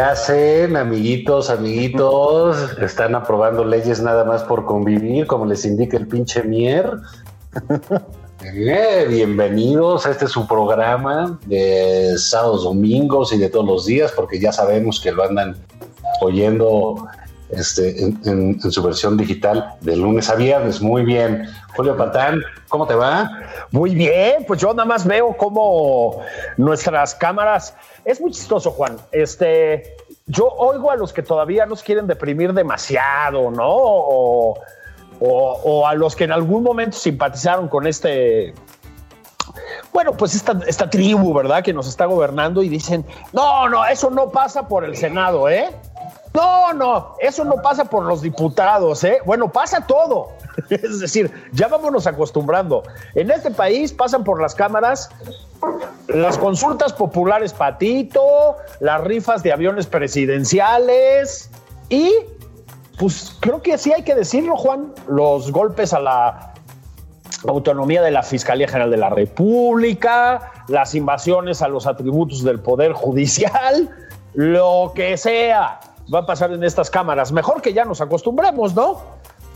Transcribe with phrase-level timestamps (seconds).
[0.00, 2.56] ¿Qué hacen, amiguitos, amiguitos?
[2.80, 6.90] ¿Están aprobando leyes nada más por convivir, como les indica el pinche Mier?
[8.42, 14.40] Eh, bienvenidos a este su programa de sábados, domingos y de todos los días, porque
[14.40, 15.54] ya sabemos que lo andan
[16.22, 17.06] oyendo
[17.50, 20.80] este, en, en- en su versión digital de lunes a viernes.
[20.80, 21.42] Muy bien.
[21.76, 23.30] Julio Patán, ¿cómo te va?
[23.70, 26.20] Muy bien, pues yo nada más veo cómo
[26.56, 27.74] nuestras cámaras.
[28.04, 28.96] Es muy chistoso, Juan.
[29.12, 33.68] Este, yo oigo a los que todavía nos quieren deprimir demasiado, ¿no?
[35.22, 38.54] O, a los que en algún momento simpatizaron con este.
[39.92, 41.62] Bueno, pues esta, esta tribu, ¿verdad?
[41.62, 45.68] Que nos está gobernando y dicen: No, no, eso no pasa por el Senado, ¿eh?
[46.32, 49.18] No, no, eso no pasa por los diputados, ¿eh?
[49.24, 50.30] Bueno, pasa todo.
[50.68, 52.82] Es decir, ya vámonos acostumbrando.
[53.14, 55.10] En este país pasan por las cámaras
[56.08, 61.50] las consultas populares patito, las rifas de aviones presidenciales
[61.88, 62.12] y,
[62.98, 66.52] pues creo que sí hay que decirlo, Juan, los golpes a la
[67.46, 72.92] autonomía de la Fiscalía General de la República, las invasiones a los atributos del Poder
[72.92, 73.90] Judicial,
[74.34, 75.80] lo que sea
[76.12, 77.32] va a pasar en estas cámaras.
[77.32, 79.00] Mejor que ya nos acostumbremos, ¿no?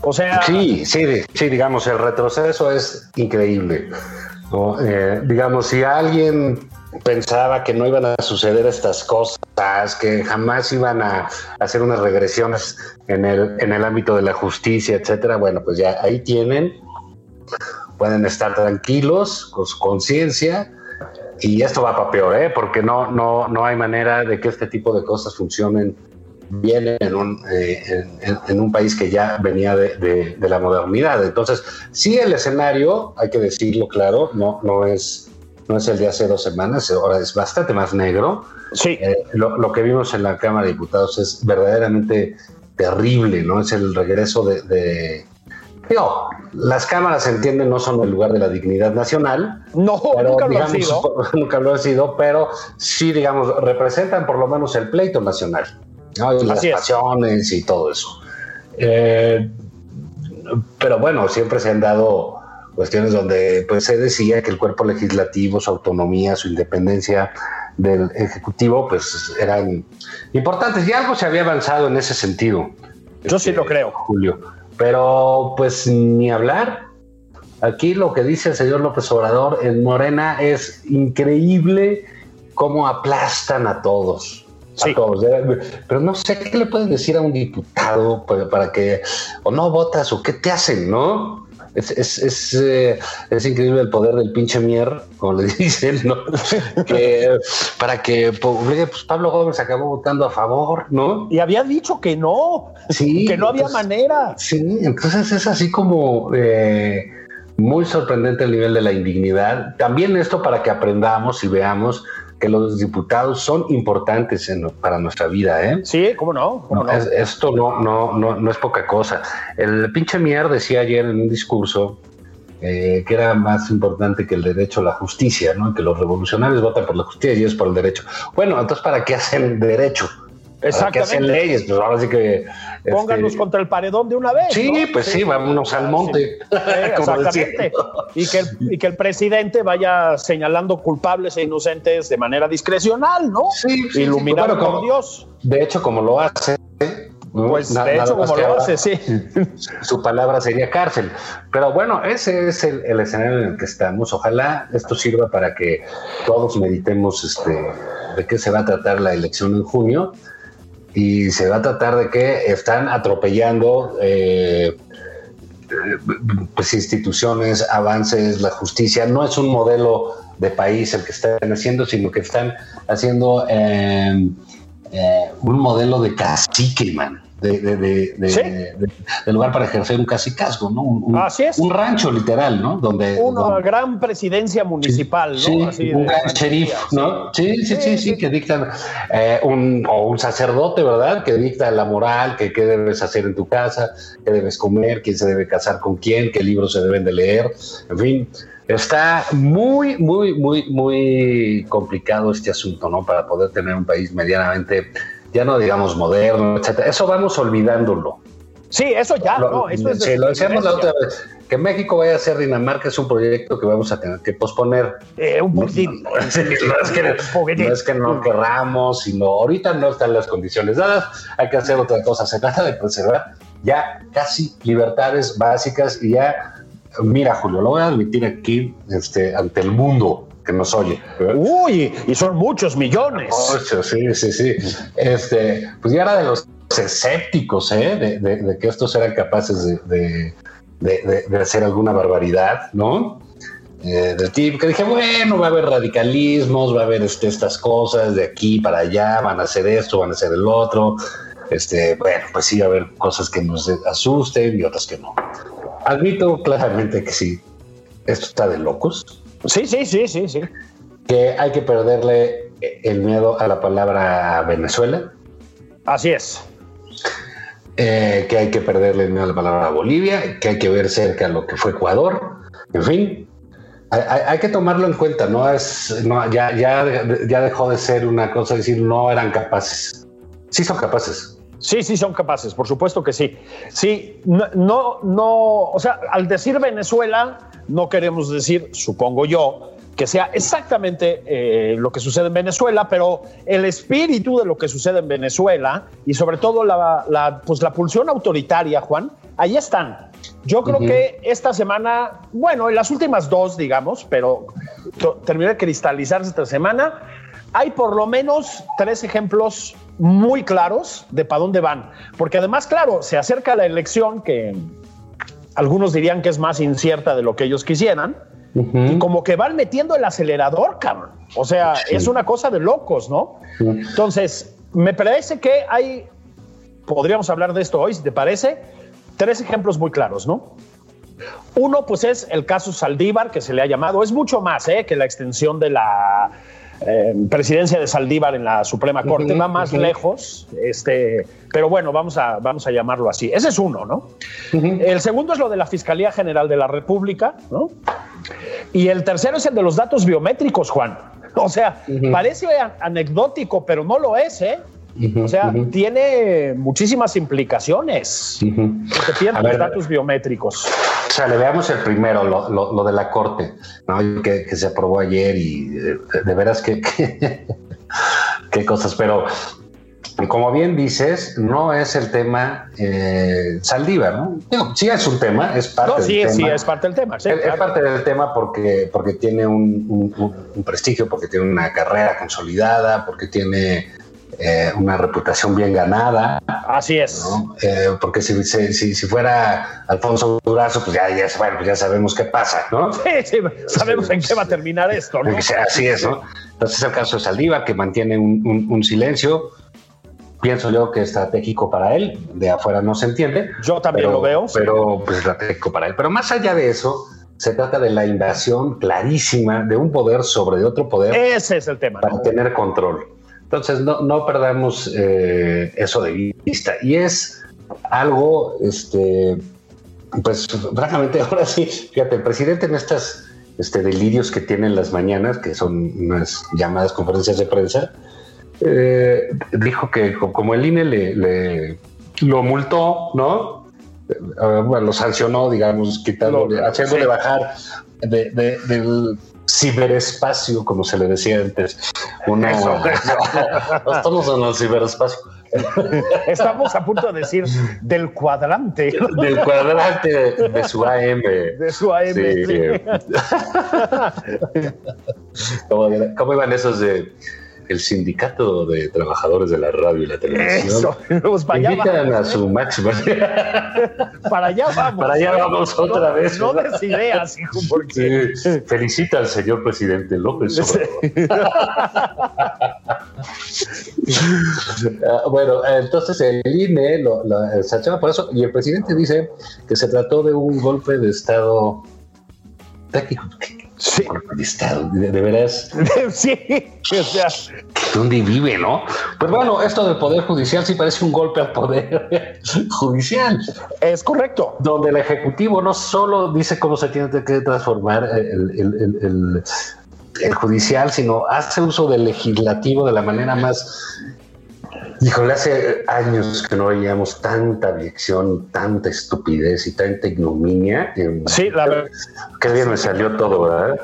[0.01, 3.89] O sea, Sí, sí, sí, digamos, el retroceso es increíble.
[4.81, 6.69] Eh, digamos, si alguien
[7.03, 11.27] pensaba que no iban a suceder estas cosas, que jamás iban a
[11.59, 12.77] hacer unas regresiones
[13.07, 16.73] en el, en el ámbito de la justicia, etcétera, bueno, pues ya ahí tienen,
[17.97, 20.71] pueden estar tranquilos, con su conciencia,
[21.41, 22.49] y esto va para peor, ¿eh?
[22.49, 25.97] porque no, no, no hay manera de que este tipo de cosas funcionen
[26.49, 27.83] bien en un, eh,
[28.47, 31.23] en, un país que ya venía de, de- de la modernidad.
[31.23, 35.29] Entonces, sí, el escenario, hay que decirlo claro, no, no, es,
[35.67, 38.43] no es el de hace dos semanas, ahora es bastante más negro.
[38.73, 38.97] sí.
[39.01, 42.35] Eh, lo, lo que vimos en la Cámara de Diputados es verdaderamente
[42.75, 43.61] terrible, ¿no?
[43.61, 44.61] Es el regreso de...
[44.63, 45.25] de-
[45.87, 50.47] Digo, las cámaras, entienden, no son el lugar de la dignidad nacional, No, pero, nunca
[50.47, 51.23] lo han digamos, sido.
[51.33, 55.65] nunca lo han sido, pero sí, digamos, representan por lo menos el pleito nacional,
[56.17, 56.41] ¿no?
[56.41, 58.21] Y las pasiones y todo eso.
[58.77, 59.49] Eh,
[60.79, 62.39] pero bueno, siempre se han dado
[62.75, 67.31] cuestiones donde pues, se decía que el cuerpo legislativo, su autonomía, su independencia
[67.77, 69.85] del ejecutivo, pues eran
[70.33, 72.69] importantes y algo se había avanzado en ese sentido.
[73.23, 73.91] Yo sí lo creo.
[73.91, 74.39] Julio.
[74.77, 76.85] Pero pues ni hablar.
[77.61, 82.05] Aquí lo que dice el señor López Obrador en Morena es increíble
[82.53, 84.44] cómo aplastan a todos.
[84.75, 84.91] Sí.
[84.91, 85.25] A todos.
[85.87, 89.01] Pero no sé qué le pueden decir a un diputado para, para que
[89.43, 91.45] o no votas o qué te hacen, ¿no?
[91.75, 92.99] Es, es, es, eh,
[93.29, 96.15] es increíble el poder del pinche mier, como le dicen, ¿no?
[96.85, 97.37] que
[97.77, 101.27] para que pues, pues, Pablo Gómez acabó votando a favor, ¿no?
[101.29, 104.35] Y había dicho que no, Sí, que no había entonces- manera.
[104.37, 107.11] Sí, entonces es así como eh,
[107.57, 109.75] muy sorprendente el nivel de la indignidad.
[109.77, 112.05] También esto para que aprendamos y veamos
[112.39, 115.79] que los diputados son importantes en- para nuestra vida, ¿eh?
[115.83, 116.65] Sí, ¿cómo no?
[116.67, 116.91] ¿Cómo no?
[116.91, 119.21] Es- esto no, no, no, no es poca cosa.
[119.57, 121.99] El pinche Mier decía ayer en un discurso
[122.61, 125.73] eh, que era más importante que el derecho a la justicia, ¿no?
[125.73, 128.03] Que los revolucionarios votan por la justicia y ellos por el derecho.
[128.35, 130.09] Bueno, entonces, ¿para qué hacen derecho?
[130.61, 131.31] ¿Para qué hacen Exactamente.
[131.31, 131.63] leyes?
[131.67, 132.45] Pues ahora sí que...
[132.89, 134.47] Pónganos este, contra el paredón de una vez.
[134.51, 134.79] Sí, ¿no?
[134.93, 136.39] pues sí, vámonos al monte.
[136.49, 136.57] Sí,
[136.97, 137.63] exactamente.
[137.63, 137.71] decía.
[138.15, 143.31] Y que, el, y que el presidente vaya señalando culpables e inocentes de manera discrecional,
[143.31, 143.49] ¿no?
[143.51, 145.27] Sí, sí, sí, Iluminado bueno, por como- Dios.
[145.43, 146.57] De hecho, como lo hace,
[147.33, 148.99] Pues de hecho, como lo hace, sí.
[149.81, 151.11] Su palabra sería cárcel.
[151.51, 154.13] Pero bueno, ese es el, escenario en el que estamos.
[154.13, 155.83] Ojalá esto sirva para que
[156.25, 157.51] todos meditemos este,
[158.15, 160.13] de qué se va a tratar la elección en junio.
[160.95, 164.75] Y se va a tratar de que están atropellando eh,
[166.55, 169.05] pues instituciones, avances, la justicia.
[169.05, 172.53] No es un modelo de país el que están haciendo, sino que están
[172.87, 174.29] haciendo eh,
[174.91, 180.81] eh, un modelo de cacique, man de, lugar para ejercer un casicazgo, ¿no?
[180.81, 181.17] Un,
[181.57, 182.77] un rancho literal, ¿no?
[182.77, 185.71] Donde, Una gran presidencia municipal, ¿no?
[185.71, 187.33] Sí, un gran sheriff, ¿no?
[187.33, 188.69] Sí, sí, sí, sí, que dictan,
[189.11, 191.23] eh, un, o un sacerdote, ¿verdad?
[191.23, 193.91] Que dicta la moral, que qué debes hacer en tu casa,
[194.23, 197.51] qué debes comer, quién se debe casar con quién, qué libros se deben de leer,
[197.89, 198.29] en fin.
[198.67, 203.05] Está muy, muy, muy, muy complicado este asunto, ¿no?
[203.05, 204.91] Para poder tener un país medianamente
[205.35, 206.87] ya no digamos moderno, etcétera.
[206.87, 208.19] Eso vamos olvidándolo.
[208.69, 211.27] Sí, eso ya, no, eso es sí, lo decíamos la otra vez.
[211.49, 214.93] Que México vaya a ser Dinamarca es un proyecto que vamos a tener que posponer.
[215.17, 215.91] Eh, un poquito.
[216.09, 221.75] No, es que, no, querramos, sino ahorita no están las condiciones dadas, hay que hacer
[221.75, 222.25] otra cosa.
[222.25, 223.33] Se trata de preservar
[223.63, 226.65] ya casi libertades básicas y ya,
[227.03, 231.01] mira Julio, lo voy a admitir aquí este, ante el mundo que nos oye.
[231.35, 233.33] Uy, y son muchos millones.
[233.51, 234.55] Muchos, sí, sí, sí.
[234.95, 236.47] Este, pues ya era de los
[236.77, 238.19] escépticos, ¿eh?
[238.21, 240.33] De, que estos eran capaces de,
[241.39, 243.19] hacer alguna barbaridad, ¿no?
[243.83, 247.57] Eh, del tipo que dije, bueno, va a haber radicalismos, va a haber este, estas
[247.57, 250.95] cosas de aquí para allá, van a hacer esto, van a hacer el otro.
[251.51, 255.13] Este, bueno, pues sí, va a haber cosas que nos asusten y otras que no.
[255.85, 257.39] Admito claramente que sí,
[258.07, 259.21] esto está de locos.
[259.45, 260.41] Sí, sí, sí, sí, sí.
[261.07, 265.11] Que hay que perderle el miedo a la palabra Venezuela.
[265.85, 266.41] Así es.
[267.77, 270.89] Eh, que hay que perderle el miedo a la palabra Bolivia, que hay que ver
[270.89, 272.37] cerca lo que fue Ecuador.
[272.73, 273.27] En fin,
[273.91, 276.85] hay, que tomarlo en cuenta, no es, no, ya, ya,
[277.27, 280.07] ya dejó de ser una cosa decir no eran capaces.
[280.49, 281.34] Sí son capaces.
[281.65, 283.35] Sí, sí, son capaces, por supuesto que sí.
[283.69, 290.05] Sí, no, no, no, o sea, al decir Venezuela, no queremos decir, supongo yo, que
[290.05, 294.99] sea exactamente eh, lo que sucede en Venezuela, pero el espíritu de lo que sucede
[294.99, 300.11] en Venezuela y sobre todo la, pues la pulsión autoritaria, Juan, ahí están.
[300.43, 304.45] Yo creo que esta semana, bueno, en las últimas dos, digamos, pero
[305.25, 307.01] terminó de cristalizarse esta semana,
[307.53, 311.89] hay por lo menos tres ejemplos muy claros de para dónde van.
[312.17, 314.55] Porque además, claro, se acerca la elección que
[315.55, 318.15] algunos dirían que es más incierta de lo que ellos quisieran.
[318.55, 321.09] Y como que van metiendo el acelerador, cabrón.
[321.35, 323.41] O sea, es una cosa de locos, ¿no?
[323.59, 326.07] Entonces, me parece que hay,
[326.85, 328.61] podríamos hablar de esto hoy, si te parece,
[329.17, 330.55] tres ejemplos muy claros, ¿no?
[331.55, 334.85] Uno, pues es el caso Saldívar, que se le ha llamado, es mucho más ¿eh?
[334.85, 336.31] que la extensión de la
[336.81, 342.17] eh, presidencia de Saldívar en la Suprema Corte, va más lejos, este, pero bueno, vamos
[342.17, 343.31] a, vamos a llamarlo así.
[343.33, 344.09] Ese es uno, ¿no?
[344.51, 347.69] El segundo es lo de la Fiscalía General de la República, ¿no?
[348.73, 350.97] Y el tercero es el de los datos biométricos, Juan.
[351.37, 351.83] O sea,
[352.13, 352.47] parece
[352.79, 354.57] anecdótico, pero no lo es, ¿eh?
[355.21, 358.37] o sea, tiene muchísimas implicaciones.
[358.39, 360.65] Que pierden los datos biométricos.
[361.07, 363.53] O sea, le veamos el primero, lo, de la corte,
[364.23, 366.81] que, se aprobó ayer y de, veras que,
[368.51, 369.25] qué cosas, pero
[370.27, 374.75] como bien dices, no es el tema eh, Saldívar, ¿no?
[374.75, 376.39] sí es un tema, es parte del tema.
[376.39, 377.17] Sí, es parte del tema.
[377.17, 383.27] es, parte del tema porque, porque tiene un, prestigio, porque tiene una carrera consolidada, porque
[383.27, 383.91] tiene
[384.39, 386.41] eh, una reputación bien ganada.
[386.67, 387.25] Así es.
[387.61, 392.13] Eh, porque si, si, si, fuera Alfonso Durazo, pues ya, ya, bueno, pues ya sabemos
[392.15, 392.91] qué pasa, ¿no?
[393.03, 393.37] Sí, sí
[393.67, 395.37] sabemos en qué va a terminar esto, ¿no?
[395.37, 396.21] Así es, ¿no?
[396.53, 399.51] Entonces el caso de Saldívar, que mantiene un, un, silencio,
[400.41, 403.51] pienso yo que es estratégico para él, de afuera no se entiende.
[403.63, 404.45] Yo también lo veo.
[404.53, 405.95] Pero pues, estratégico para él.
[405.95, 407.05] Pero más allá de eso,
[407.37, 411.15] se trata de la invasión clarísima de un poder sobre otro poder.
[411.15, 411.99] Ese es el tema.
[411.99, 413.14] Para tener control.
[413.55, 416.73] Entonces, no, no perdamos eh, eso de vista.
[416.81, 417.43] Y es
[417.89, 419.37] algo, este,
[420.23, 423.25] pues, francamente, ahora sí, fíjate, el presidente en estas
[423.57, 427.93] este, delirios que tiene en las mañanas, que son unas llamadas conferencias de prensa,
[428.61, 431.77] eh, dijo que como el INE le,
[432.21, 433.67] lo multó, ¿no?
[434.09, 437.55] Eh, bueno, lo sancionó, digamos, quitándole, haciéndole bajar
[438.01, 438.31] de,
[438.67, 439.17] del
[439.49, 441.91] ciberespacio, como se le decía antes.
[442.27, 442.51] Una,
[443.95, 445.19] estamos en el ciberespacio.
[446.27, 447.45] Estamos a punto de decir
[447.81, 448.93] del cuadrante.
[449.21, 450.09] Del cuadrante
[450.49, 451.21] de su AM.
[451.21, 452.15] De su AM.
[455.69, 457.13] ¿Cómo, ¿Cómo iban esos de
[457.69, 462.49] el sindicato de trabajadores de la radio y la televisión Eso, para invitan a su
[462.49, 462.91] máxima.
[464.29, 465.01] para allá vamos.
[465.01, 466.39] Para allá vamos otra vez.
[466.39, 468.31] No des ideas, hijo, porque...
[468.35, 468.61] Sí.
[468.65, 470.59] Felicita al señor presidente López.
[475.07, 479.29] Ah, bueno, entonces el INE lo, lo sancionó por eso y el presidente dice
[479.67, 481.83] que se trató de un golpe de Estado
[482.91, 483.23] táctico.
[483.77, 484.03] Sí.
[484.35, 485.71] De de, de veras.
[486.11, 486.37] Sí,
[486.99, 487.27] o sea,
[487.93, 488.83] ¿Dónde vive, no?
[489.19, 492.39] Pues bueno, esto del Poder Judicial sí parece un golpe al Poder
[492.79, 493.39] Judicial,
[493.81, 494.55] es correcto.
[494.59, 499.43] donde el Ejecutivo no solo dice cómo se tiene que transformar el, el- el- el-
[500.21, 503.97] el Judicial, sino hace uso del Legislativo de la manera más...
[505.01, 510.93] Híjole, hace años que no veíamos tanta abyección, tanta estupidez y tanta ignominia.
[511.27, 511.91] Sí, la verdad.
[512.39, 513.79] Qué bien me salió todo, ¿verdad?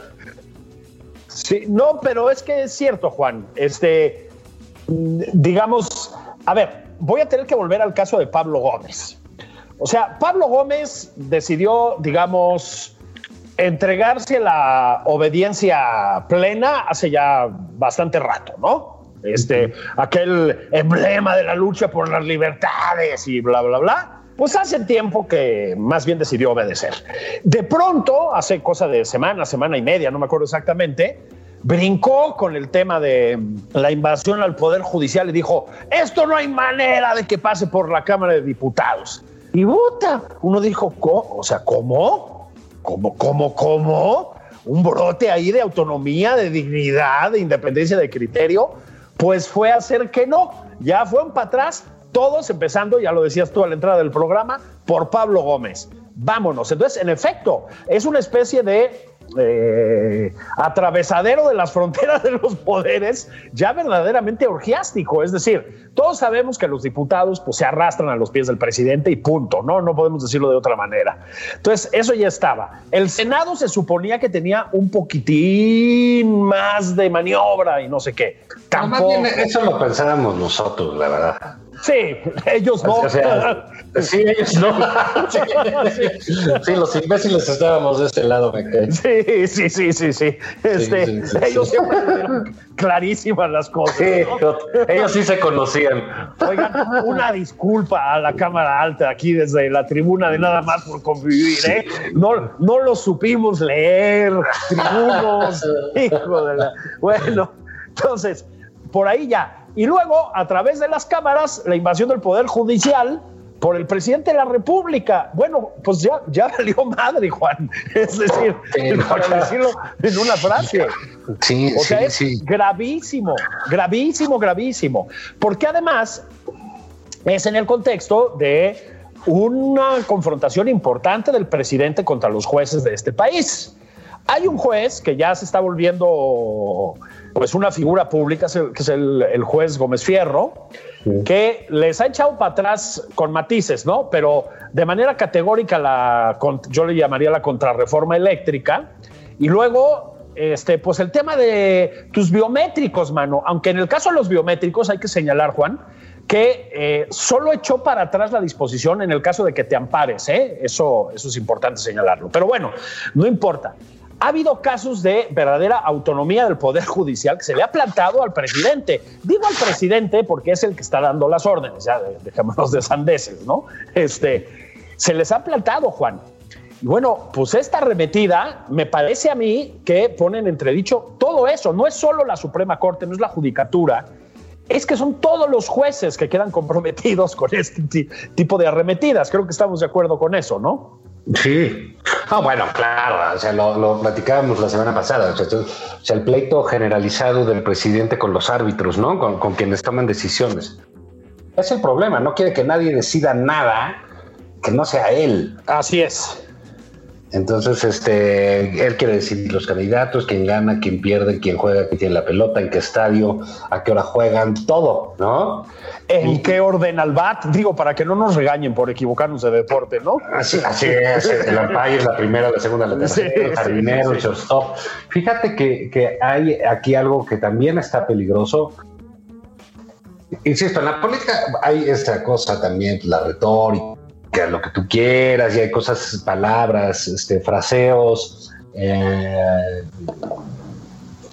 [1.28, 3.46] Sí, no, pero es que es cierto, Juan.
[3.56, 4.30] Este,
[4.88, 6.14] digamos,
[6.46, 9.18] a ver, voy a tener que volver al caso de Pablo Gómez.
[9.80, 12.96] O sea, Pablo Gómez decidió, digamos,
[13.58, 18.91] entregarse a la obediencia plena hace ya bastante rato, ¿no?
[19.24, 24.18] Este, aquel emblema de la lucha por las libertades y bla, bla, bla.
[24.38, 26.94] Pues hace tiempo que más bien decidió obedecer.
[27.44, 31.20] De pronto, hace cosa de semana, semana y media, no me acuerdo exactamente,
[31.64, 33.38] brincó con el tema de
[33.74, 37.92] la invasión al Poder Judicial y dijo, esto no hay manera de que pase por
[37.92, 39.24] la Cámara de Diputados.
[39.54, 41.36] Y puta, uno dijo, "¿Cómo?
[41.38, 42.52] o sea, ¿cómo?
[42.82, 44.34] ¿Cómo, cómo, cómo?
[44.66, 48.72] Un brote ahí de autonomía, de dignidad, de independencia de criterio,
[49.22, 50.50] pues fue hacer que no.
[50.80, 54.60] Ya fueron para atrás, todos empezando, ya lo decías tú a la entrada del programa,
[54.86, 55.92] por Pablo Gómez.
[56.16, 56.72] Vámonos.
[56.72, 63.30] Entonces, en efecto, es una especie de eh, atravesadero de las fronteras de los poderes
[63.54, 65.24] ya verdaderamente orgiástico.
[65.24, 69.12] Es decir, todos sabemos que los diputados pues, se arrastran a los pies del presidente
[69.12, 69.82] y punto, ¿no?
[69.82, 71.26] No podemos decirlo de otra manera.
[71.56, 72.82] Entonces, eso ya estaba.
[72.92, 78.42] El Senado se suponía que tenía un poquitín más de maniobra y no sé qué.
[78.50, 79.22] No, más Tampoco.
[79.22, 81.58] bien eso lo pensábamos nosotros, la verdad.
[81.82, 82.96] Sí, ellos no.
[82.96, 83.66] O sea,
[84.00, 84.72] sí, ellos no.
[86.64, 88.92] Sí, los imbéciles estábamos de este lado, me cae.
[88.92, 90.38] Sí, sí, sí, sí, sí.
[90.64, 93.98] Este, ellos siempre tuvieron clarísimas las cosas.
[93.98, 94.58] Sí, ¿no?
[94.88, 96.04] ellos sí se conocían.
[96.48, 96.72] Oigan,
[97.06, 101.58] una disculpa a la Cámara Alta aquí desde la tribuna de nada más por convivir,
[101.68, 101.86] ¿eh?
[102.14, 104.34] No, no lo supimos leer,
[104.70, 106.72] tribunos, hijo de la...
[107.00, 107.52] Bueno,
[107.88, 108.46] entonces,
[108.92, 109.61] por ahí ya.
[109.76, 113.22] Y luego, a través de las cámaras, la invasión del Poder Judicial
[113.62, 115.30] por el presidente de la República.
[115.34, 117.70] Bueno, pues ya, ya valió madre, Juan.
[117.94, 118.56] Es decir,
[119.08, 119.70] para decirlo
[120.02, 120.88] en una frase.
[121.42, 122.42] Sí, O sea, sí, es sí.
[122.44, 123.36] gravísimo,
[123.70, 125.08] gravísimo, gravísimo.
[125.40, 126.26] Porque además
[127.24, 128.76] es en el contexto de
[129.28, 133.78] una confrontación importante del presidente contra los jueces de este país.
[134.26, 136.96] Hay un juez que ya se está volviendo
[137.34, 140.70] pues una figura pública, que es el, el juez Gómez Fierro,
[141.26, 144.10] que les ha echado para atrás con matices, ¿no?
[144.10, 146.38] Pero de manera categórica la,
[146.70, 148.92] yo le llamaría la contrarreforma eléctrica.
[149.40, 153.42] Y luego, este, pues el tema de tus biométricos, mano.
[153.46, 155.80] Aunque en el caso de los biométricos hay que señalar, Juan,
[156.28, 160.30] que eh, solo echó para atrás la disposición en el caso de que te ampares.
[160.30, 160.60] ¿eh?
[160.62, 162.30] Eso, eso es importante señalarlo.
[162.30, 162.72] Pero bueno,
[163.16, 163.76] no importa.
[164.24, 168.32] Ha habido casos de verdadera autonomía del Poder Judicial que se le ha plantado al
[168.34, 169.02] presidente.
[169.24, 172.82] Digo al presidente porque es el que está dando las órdenes, ya de- dejémonos de
[172.84, 173.66] sandeces, ¿no?
[173.96, 174.48] Este,
[174.96, 176.22] se les ha plantado, Juan.
[176.84, 181.74] Y bueno, pues esta arremetida me parece a mí que pone en entredicho todo eso.
[181.74, 184.06] No es solo la Suprema Corte, no es la Judicatura,
[184.70, 189.30] es que son todos los jueces que quedan comprometidos con este ti- tipo de arremetidas.
[189.32, 191.01] Creo que estamos de acuerdo con eso, ¿no?
[191.36, 191.98] Sí.
[192.30, 195.34] Ah, bueno, claro, o sea, lo, platicábamos la semana pasada.
[195.34, 195.66] O sea, o
[196.02, 199.20] sea, el pleito generalizado del presidente con los árbitros, ¿no?
[199.20, 200.80] Con, con quienes toman decisiones.
[201.58, 203.96] Es el problema, no quiere que nadie decida nada
[204.64, 205.58] que no sea él.
[205.68, 206.48] Así es.
[207.34, 212.14] Entonces, este, él quiere decidir los candidatos, quién gana, quién pierde, quién juega, quién tiene
[212.16, 215.66] la pelota, en qué estadio, a qué hora juegan, todo, ¿no?
[216.10, 217.46] ¿En qué orden al bat?
[217.46, 220.18] Digo, para que no nos regañen por equivocarnos de deporte, ¿no?
[220.34, 224.16] Así, así es, el umpire, la primera, la segunda, la tercera, Sí, el jardinero, sí,
[224.16, 224.76] el shortstop.
[225.10, 228.74] Fíjate que, que hay aquí algo que también está peligroso.
[230.44, 234.01] insisto, en la política hay esta cosa también, la retórica,
[234.50, 239.84] lo que tú quieras, y hay cosas, palabras, este, fraseos, eh,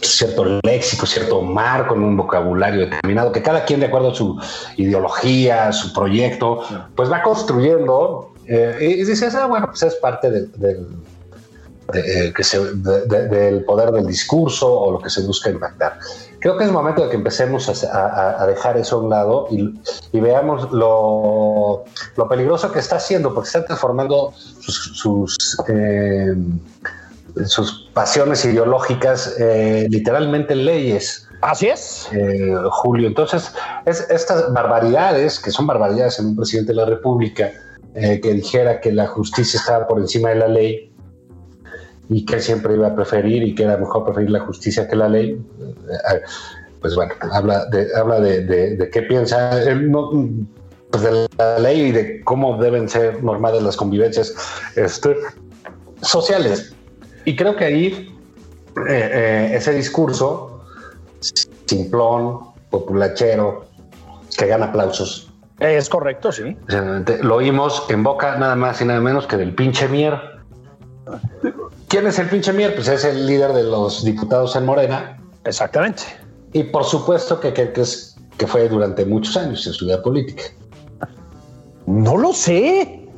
[0.01, 4.41] cierto léxico, cierto marco en un vocabulario determinado, que cada quien de acuerdo a su
[4.77, 6.63] ideología, su proyecto,
[6.95, 10.87] pues va construyendo eh, y dices, ah, bueno, pues es parte del,
[11.95, 15.99] eh, que se, del poder del discurso o lo que se busca impactar.
[16.41, 20.71] Creo que es momento de que empecemos a, dejar eso a un lado y, veamos
[20.73, 21.85] lo,
[22.17, 25.37] lo, peligroso que está haciendo, porque está transformando sus, sus
[25.69, 26.35] eh,
[27.47, 31.27] sus pasiones ideológicas eh, literalmente leyes.
[31.41, 32.09] Así es.
[32.13, 33.53] Eh, Julio, entonces,
[33.85, 37.53] es, estas barbaridades, que son barbaridades en un presidente de la República,
[37.95, 40.88] eh, que dijera que la justicia estaba por encima de la ley
[42.09, 45.09] y que siempre iba a preferir y que era mejor preferir la justicia que la
[45.09, 45.41] ley,
[46.81, 49.51] pues bueno, habla de, habla de, qué piensa
[50.91, 54.35] pues de la ley y de cómo deben ser normadas las convivencias
[54.75, 55.17] este,
[56.01, 56.75] sociales.
[57.25, 58.15] Y creo que ahí
[58.89, 60.63] eh, eh, ese discurso
[61.67, 63.67] simplón, populachero,
[64.37, 65.31] que gana aplausos.
[65.61, 66.57] Es correcto, sí.
[67.23, 70.39] Lo oímos en boca nada más y nada menos que del pinche Mier.
[71.89, 72.75] ¿Quién es el pinche Mier?
[72.75, 75.19] Pues es el líder de los diputados en Morena.
[75.45, 76.03] Exactamente.
[76.53, 80.45] Y por supuesto que, que, es, que fue durante muchos años en su vida política.
[81.87, 83.09] No lo sé.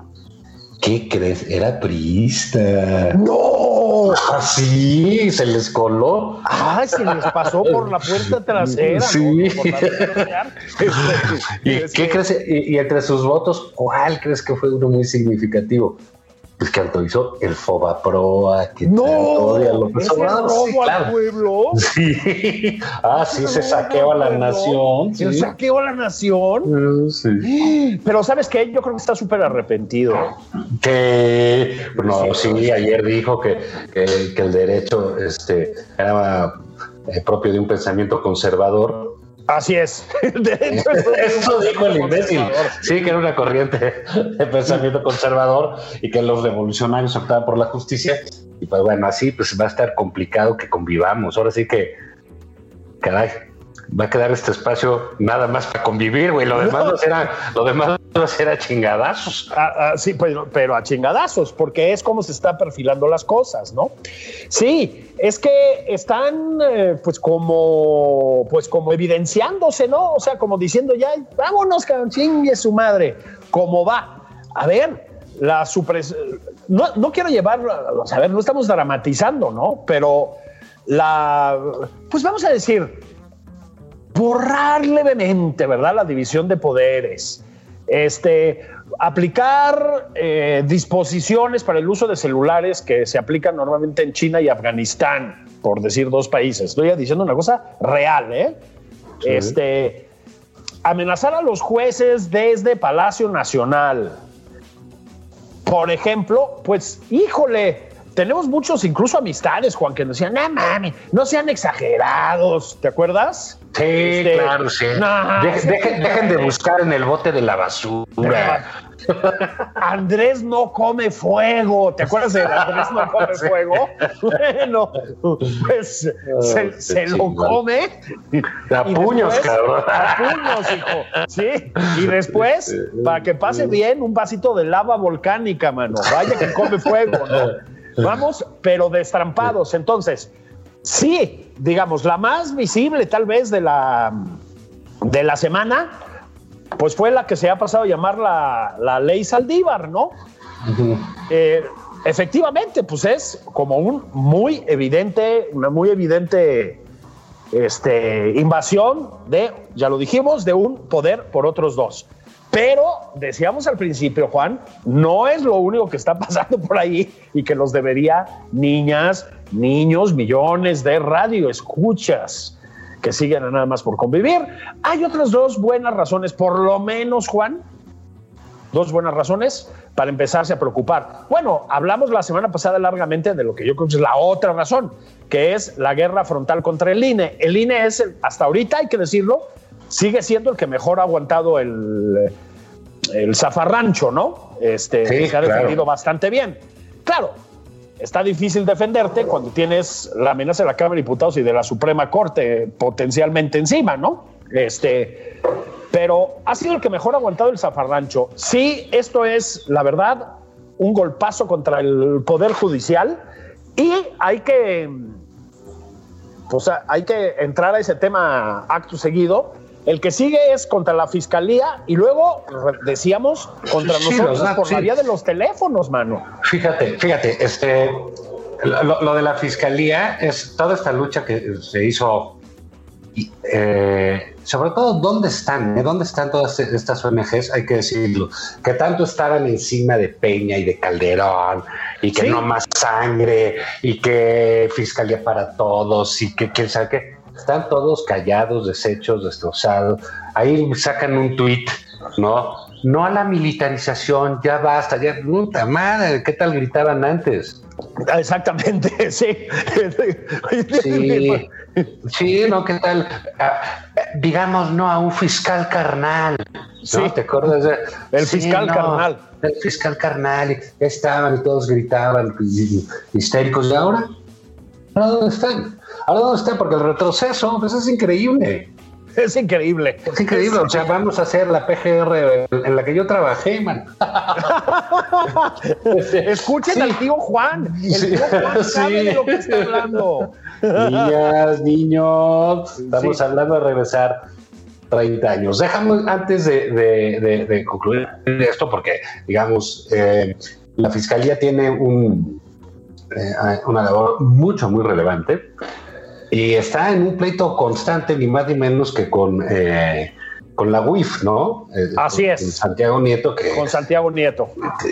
[0.81, 1.49] ¿Qué crees?
[1.51, 3.13] Era priista.
[3.15, 4.15] ¡No!
[4.41, 6.41] Sí, se les coló.
[6.45, 9.01] Ah, se les pasó por la puerta trasera.
[9.01, 9.49] Sí.
[11.65, 12.35] ¿Y qué crees?
[12.47, 15.99] Y, entre sus votos, ¿cuál crees que fue uno muy significativo?
[16.61, 21.71] Pues que autorizó el Fobaproa, que no, odia lo que robo al pueblo.
[21.77, 22.79] Sí.
[23.03, 25.15] Ah, sí, se saqueó a la nación.
[25.15, 27.11] Se saqueó a la nación.
[27.11, 27.99] Sí.
[28.05, 28.71] Pero ¿sabes qué?
[28.71, 30.15] Yo creo que está súper arrepentido.
[30.83, 33.57] Que, no, sí, ayer dijo que,
[33.95, 36.53] que, el derecho este, era
[37.09, 39.10] eh, propio de un pensamiento conservador
[39.47, 40.07] Así es.
[40.23, 42.41] Eso dijo el imbécil.
[42.83, 44.05] Sí, que era una corriente
[44.39, 48.17] de pensamiento conservador y que los revolucionarios optaban por la justicia.
[48.61, 51.37] Y pues bueno, así pues va a estar complicado que convivamos.
[51.37, 51.95] Ahora sí que,
[53.01, 53.31] caray,
[53.99, 56.47] va a quedar este espacio nada más para convivir, güey.
[56.47, 59.53] Lo demás no, será, lo demás no será chingadazos.
[59.57, 63.73] Ah, ah, sí, pero, pero a chingadazos, porque es como se están perfilando las cosas,
[63.73, 63.91] ¿no?
[64.49, 70.15] Sí, es que están eh, pues como pues como evidenciándose, ¿no?
[70.15, 73.17] O sea, como diciendo ya, vámonos, chingue su madre,
[73.51, 74.23] ¿cómo va?
[74.55, 75.07] A ver,
[75.41, 76.15] la supres...
[76.69, 77.61] No, no quiero llevar,
[78.11, 79.83] a ver, no estamos dramatizando, ¿no?
[79.87, 80.37] Pero
[80.87, 81.59] la,
[82.11, 83.01] pues vamos a decir,
[84.15, 85.95] borrar levemente, ¿verdad?
[85.95, 87.45] La división de poderes.
[87.87, 88.61] Este,
[88.99, 94.49] aplicar eh, disposiciones para el uso de celulares que se aplican normalmente en China y
[94.49, 96.71] Afganistán, por decir dos países.
[96.71, 98.57] Estoy diciendo una cosa real, ¿eh?
[99.25, 100.09] Este,
[100.83, 104.13] amenazar a los jueces desde Palacio Nacional.
[105.65, 111.27] Por ejemplo, pues, híjole, tenemos muchos, incluso amistades, Juan, que nos decían, no mames, no
[111.27, 113.59] sean exagerados, ¿te acuerdas?
[113.75, 114.87] Sí, este, claro, sí.
[114.87, 118.65] dejen, de buscar en el bote de la basura.
[119.75, 121.95] Andrés no come fuego.
[121.95, 123.89] ¿Te acuerdas de Andrés no come fuego?
[124.23, 124.93] Bueno,
[125.67, 126.13] pues
[126.79, 127.89] se, lo come.
[128.71, 129.85] A puños, cabrón.
[129.87, 131.05] A puños, hijo.
[131.29, 131.73] Sí.
[131.99, 135.95] Y después, para que pase bien, un vasito de lava volcánica, mano.
[136.13, 137.80] Vaya que come fuego, ¿no?
[137.97, 139.75] Vamos, pero destrampados.
[139.75, 140.33] Entonces,
[140.83, 144.13] sí, digamos, la más visible tal vez de la,
[145.03, 145.91] de la semana,
[146.79, 150.11] pues fue la que se ha pasado a llamar la, ley Saldívar, ¿no?
[151.31, 151.65] Eh,
[152.05, 156.83] efectivamente, pues es como un muy evidente, una muy evidente
[157.53, 162.07] este, invasión de, ya lo dijimos, de un poder por otros dos.
[162.51, 167.45] Pero decíamos al principio, Juan, no es lo único que está pasando por ahí y
[167.45, 172.57] que los debería niñas, niños, millones de radio escuchas
[173.03, 174.41] que siguen nada más por convivir.
[174.83, 177.63] Hay otras dos buenas razones, por lo menos, Juan,
[178.73, 181.27] dos buenas razones para empezarse a preocupar.
[181.29, 184.53] Bueno, hablamos la semana pasada largamente de lo que yo creo que es la otra
[184.53, 184.93] razón,
[185.29, 187.37] que es la guerra frontal contra el INE.
[187.41, 189.49] El INE es, hasta ahorita hay que decirlo,
[189.91, 192.33] sigue siendo el que mejor ha aguantado el,
[193.13, 194.57] el zafarrancho, ¿no?
[194.61, 196.59] Este, se ha defendido bastante bien.
[197.05, 197.33] Claro,
[197.99, 201.63] está difícil defenderte cuando tienes la amenaza de la Cámara de Diputados y de la
[201.63, 204.25] Suprema Corte potencialmente encima, ¿no?
[204.51, 205.41] Este,
[205.91, 208.31] pero ha sido el que mejor ha aguantado el zafarrancho.
[208.35, 210.35] Sí, esto es, la verdad,
[210.79, 213.19] un golpazo contra el Poder Judicial
[213.77, 214.89] y hay que,
[216.49, 219.53] pues, hay que entrar a ese tema acto seguido.
[219.87, 222.45] El que sigue es contra la fiscalía y luego
[222.85, 226.25] decíamos contra nosotros por la vía de los teléfonos, mano.
[226.43, 227.91] Fíjate, fíjate, este
[228.65, 232.39] lo, de la fiscalía es toda esta lucha que se hizo,
[233.45, 235.79] eh, sobre todo, ¿dónde están?
[235.79, 235.83] Eh?
[235.83, 237.53] ¿Dónde están todas estas ONGs?
[237.53, 238.29] Hay que decirlo,
[238.63, 241.65] que tanto estaban encima de Peña y de Calderón,
[242.03, 247.20] y que no más sangre, y que fiscalía para todos, y que quién sabe qué.
[247.37, 250.01] Están todos callados, deshechos, destrozados.
[250.35, 251.69] Ahí sacan un tuit,
[252.19, 252.55] ¿no?
[252.83, 257.63] No a la militarización, ya basta, ya, puta madre, ¿qué tal gritaban antes?
[258.17, 259.37] Exactamente, sí.
[262.09, 262.65] Sí, ¿no?
[262.65, 263.09] ¿Qué tal?
[263.39, 263.61] Ah,
[264.17, 266.37] digamos, no a un fiscal carnal.
[266.83, 267.01] Sí.
[267.15, 267.65] ¿Te acuerdas?
[267.65, 267.77] De,
[268.13, 269.19] el fiscal carnal.
[269.43, 270.57] El fiscal carnal.
[270.79, 272.35] Estaban y todos gritaban
[273.13, 273.71] histéricos.
[273.71, 274.09] ¿Y ahora?
[274.95, 275.80] ¿Ahora dónde están?
[276.07, 276.59] ¿Ahora dónde están?
[276.59, 278.73] Porque el retroceso, pues es increíble.
[279.17, 279.97] Es increíble.
[280.05, 280.59] Es increíble.
[280.61, 283.85] O sea, vamos a hacer la PGR en la que yo trabajé, man.
[286.13, 287.75] Escuchen al tío Juan.
[287.83, 290.33] El tío Juan sabe de lo que está hablando.
[290.63, 294.23] Niñas, niños, estamos hablando de regresar
[294.91, 295.59] 30 años.
[295.59, 300.37] Déjame antes de, concluir esto, porque, digamos, eh,
[300.77, 302.41] la fiscalía tiene un,
[303.17, 305.51] eh, una labor mucho, muy relevante
[306.31, 310.15] y está en un pleito constante, ni más ni menos que con, eh,
[310.55, 311.69] con la UIF, ¿no?
[311.75, 312.55] Eh, Así es.
[312.55, 313.35] Santiago Nieto.
[313.35, 314.49] Que, con Santiago Nieto.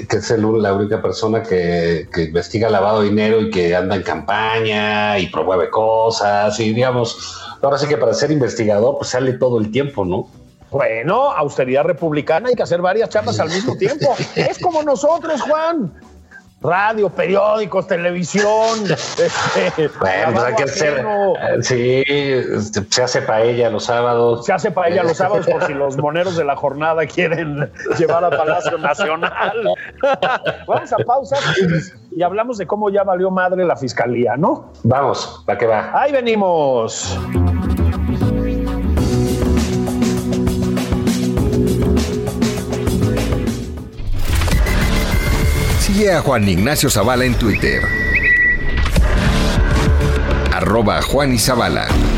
[0.09, 4.03] Que, es la única persona que, que, investiga lavado de dinero y que anda en
[4.03, 6.59] campaña y promueve cosas.
[6.59, 10.29] Y digamos, ahora sí que para ser investigador, pues sale todo el tiempo, ¿no?
[10.71, 14.15] Bueno, austeridad republicana, hay que hacer varias chambas al mismo tiempo.
[14.35, 15.93] es como nosotros, Juan
[16.61, 18.49] radio, periódicos, televisión.
[19.59, 21.07] Este, bueno, pues hay que hacer.
[21.07, 24.45] Eh, sí, este, se hace paella los sábados.
[24.47, 28.31] Se hace paella los sábados por si los moneros de la jornada quieren llevar a
[28.31, 29.75] Palacio Nacional.
[30.67, 31.37] Vamos a pausa
[32.11, 34.73] y hablamos de cómo ya valió madre la fiscalía, ¿no?
[34.85, 35.91] Vamos, ¿para qué va?
[36.01, 37.19] Ahí venimos.
[45.99, 47.83] Sigue a Juan Ignacio Zavala en Twitter.
[50.53, 52.18] Arroba Juan y.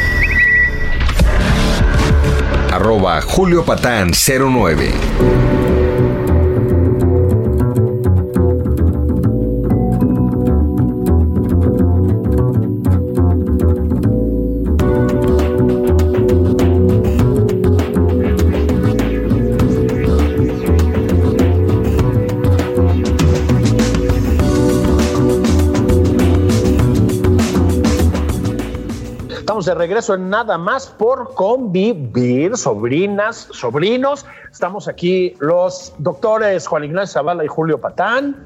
[2.81, 5.60] arroba juliopatán09.
[29.61, 34.25] Estamos de regreso en nada más por convivir, sobrinas, sobrinos.
[34.51, 38.43] Estamos aquí los doctores Juan Ignacio Zavala y Julio Patán.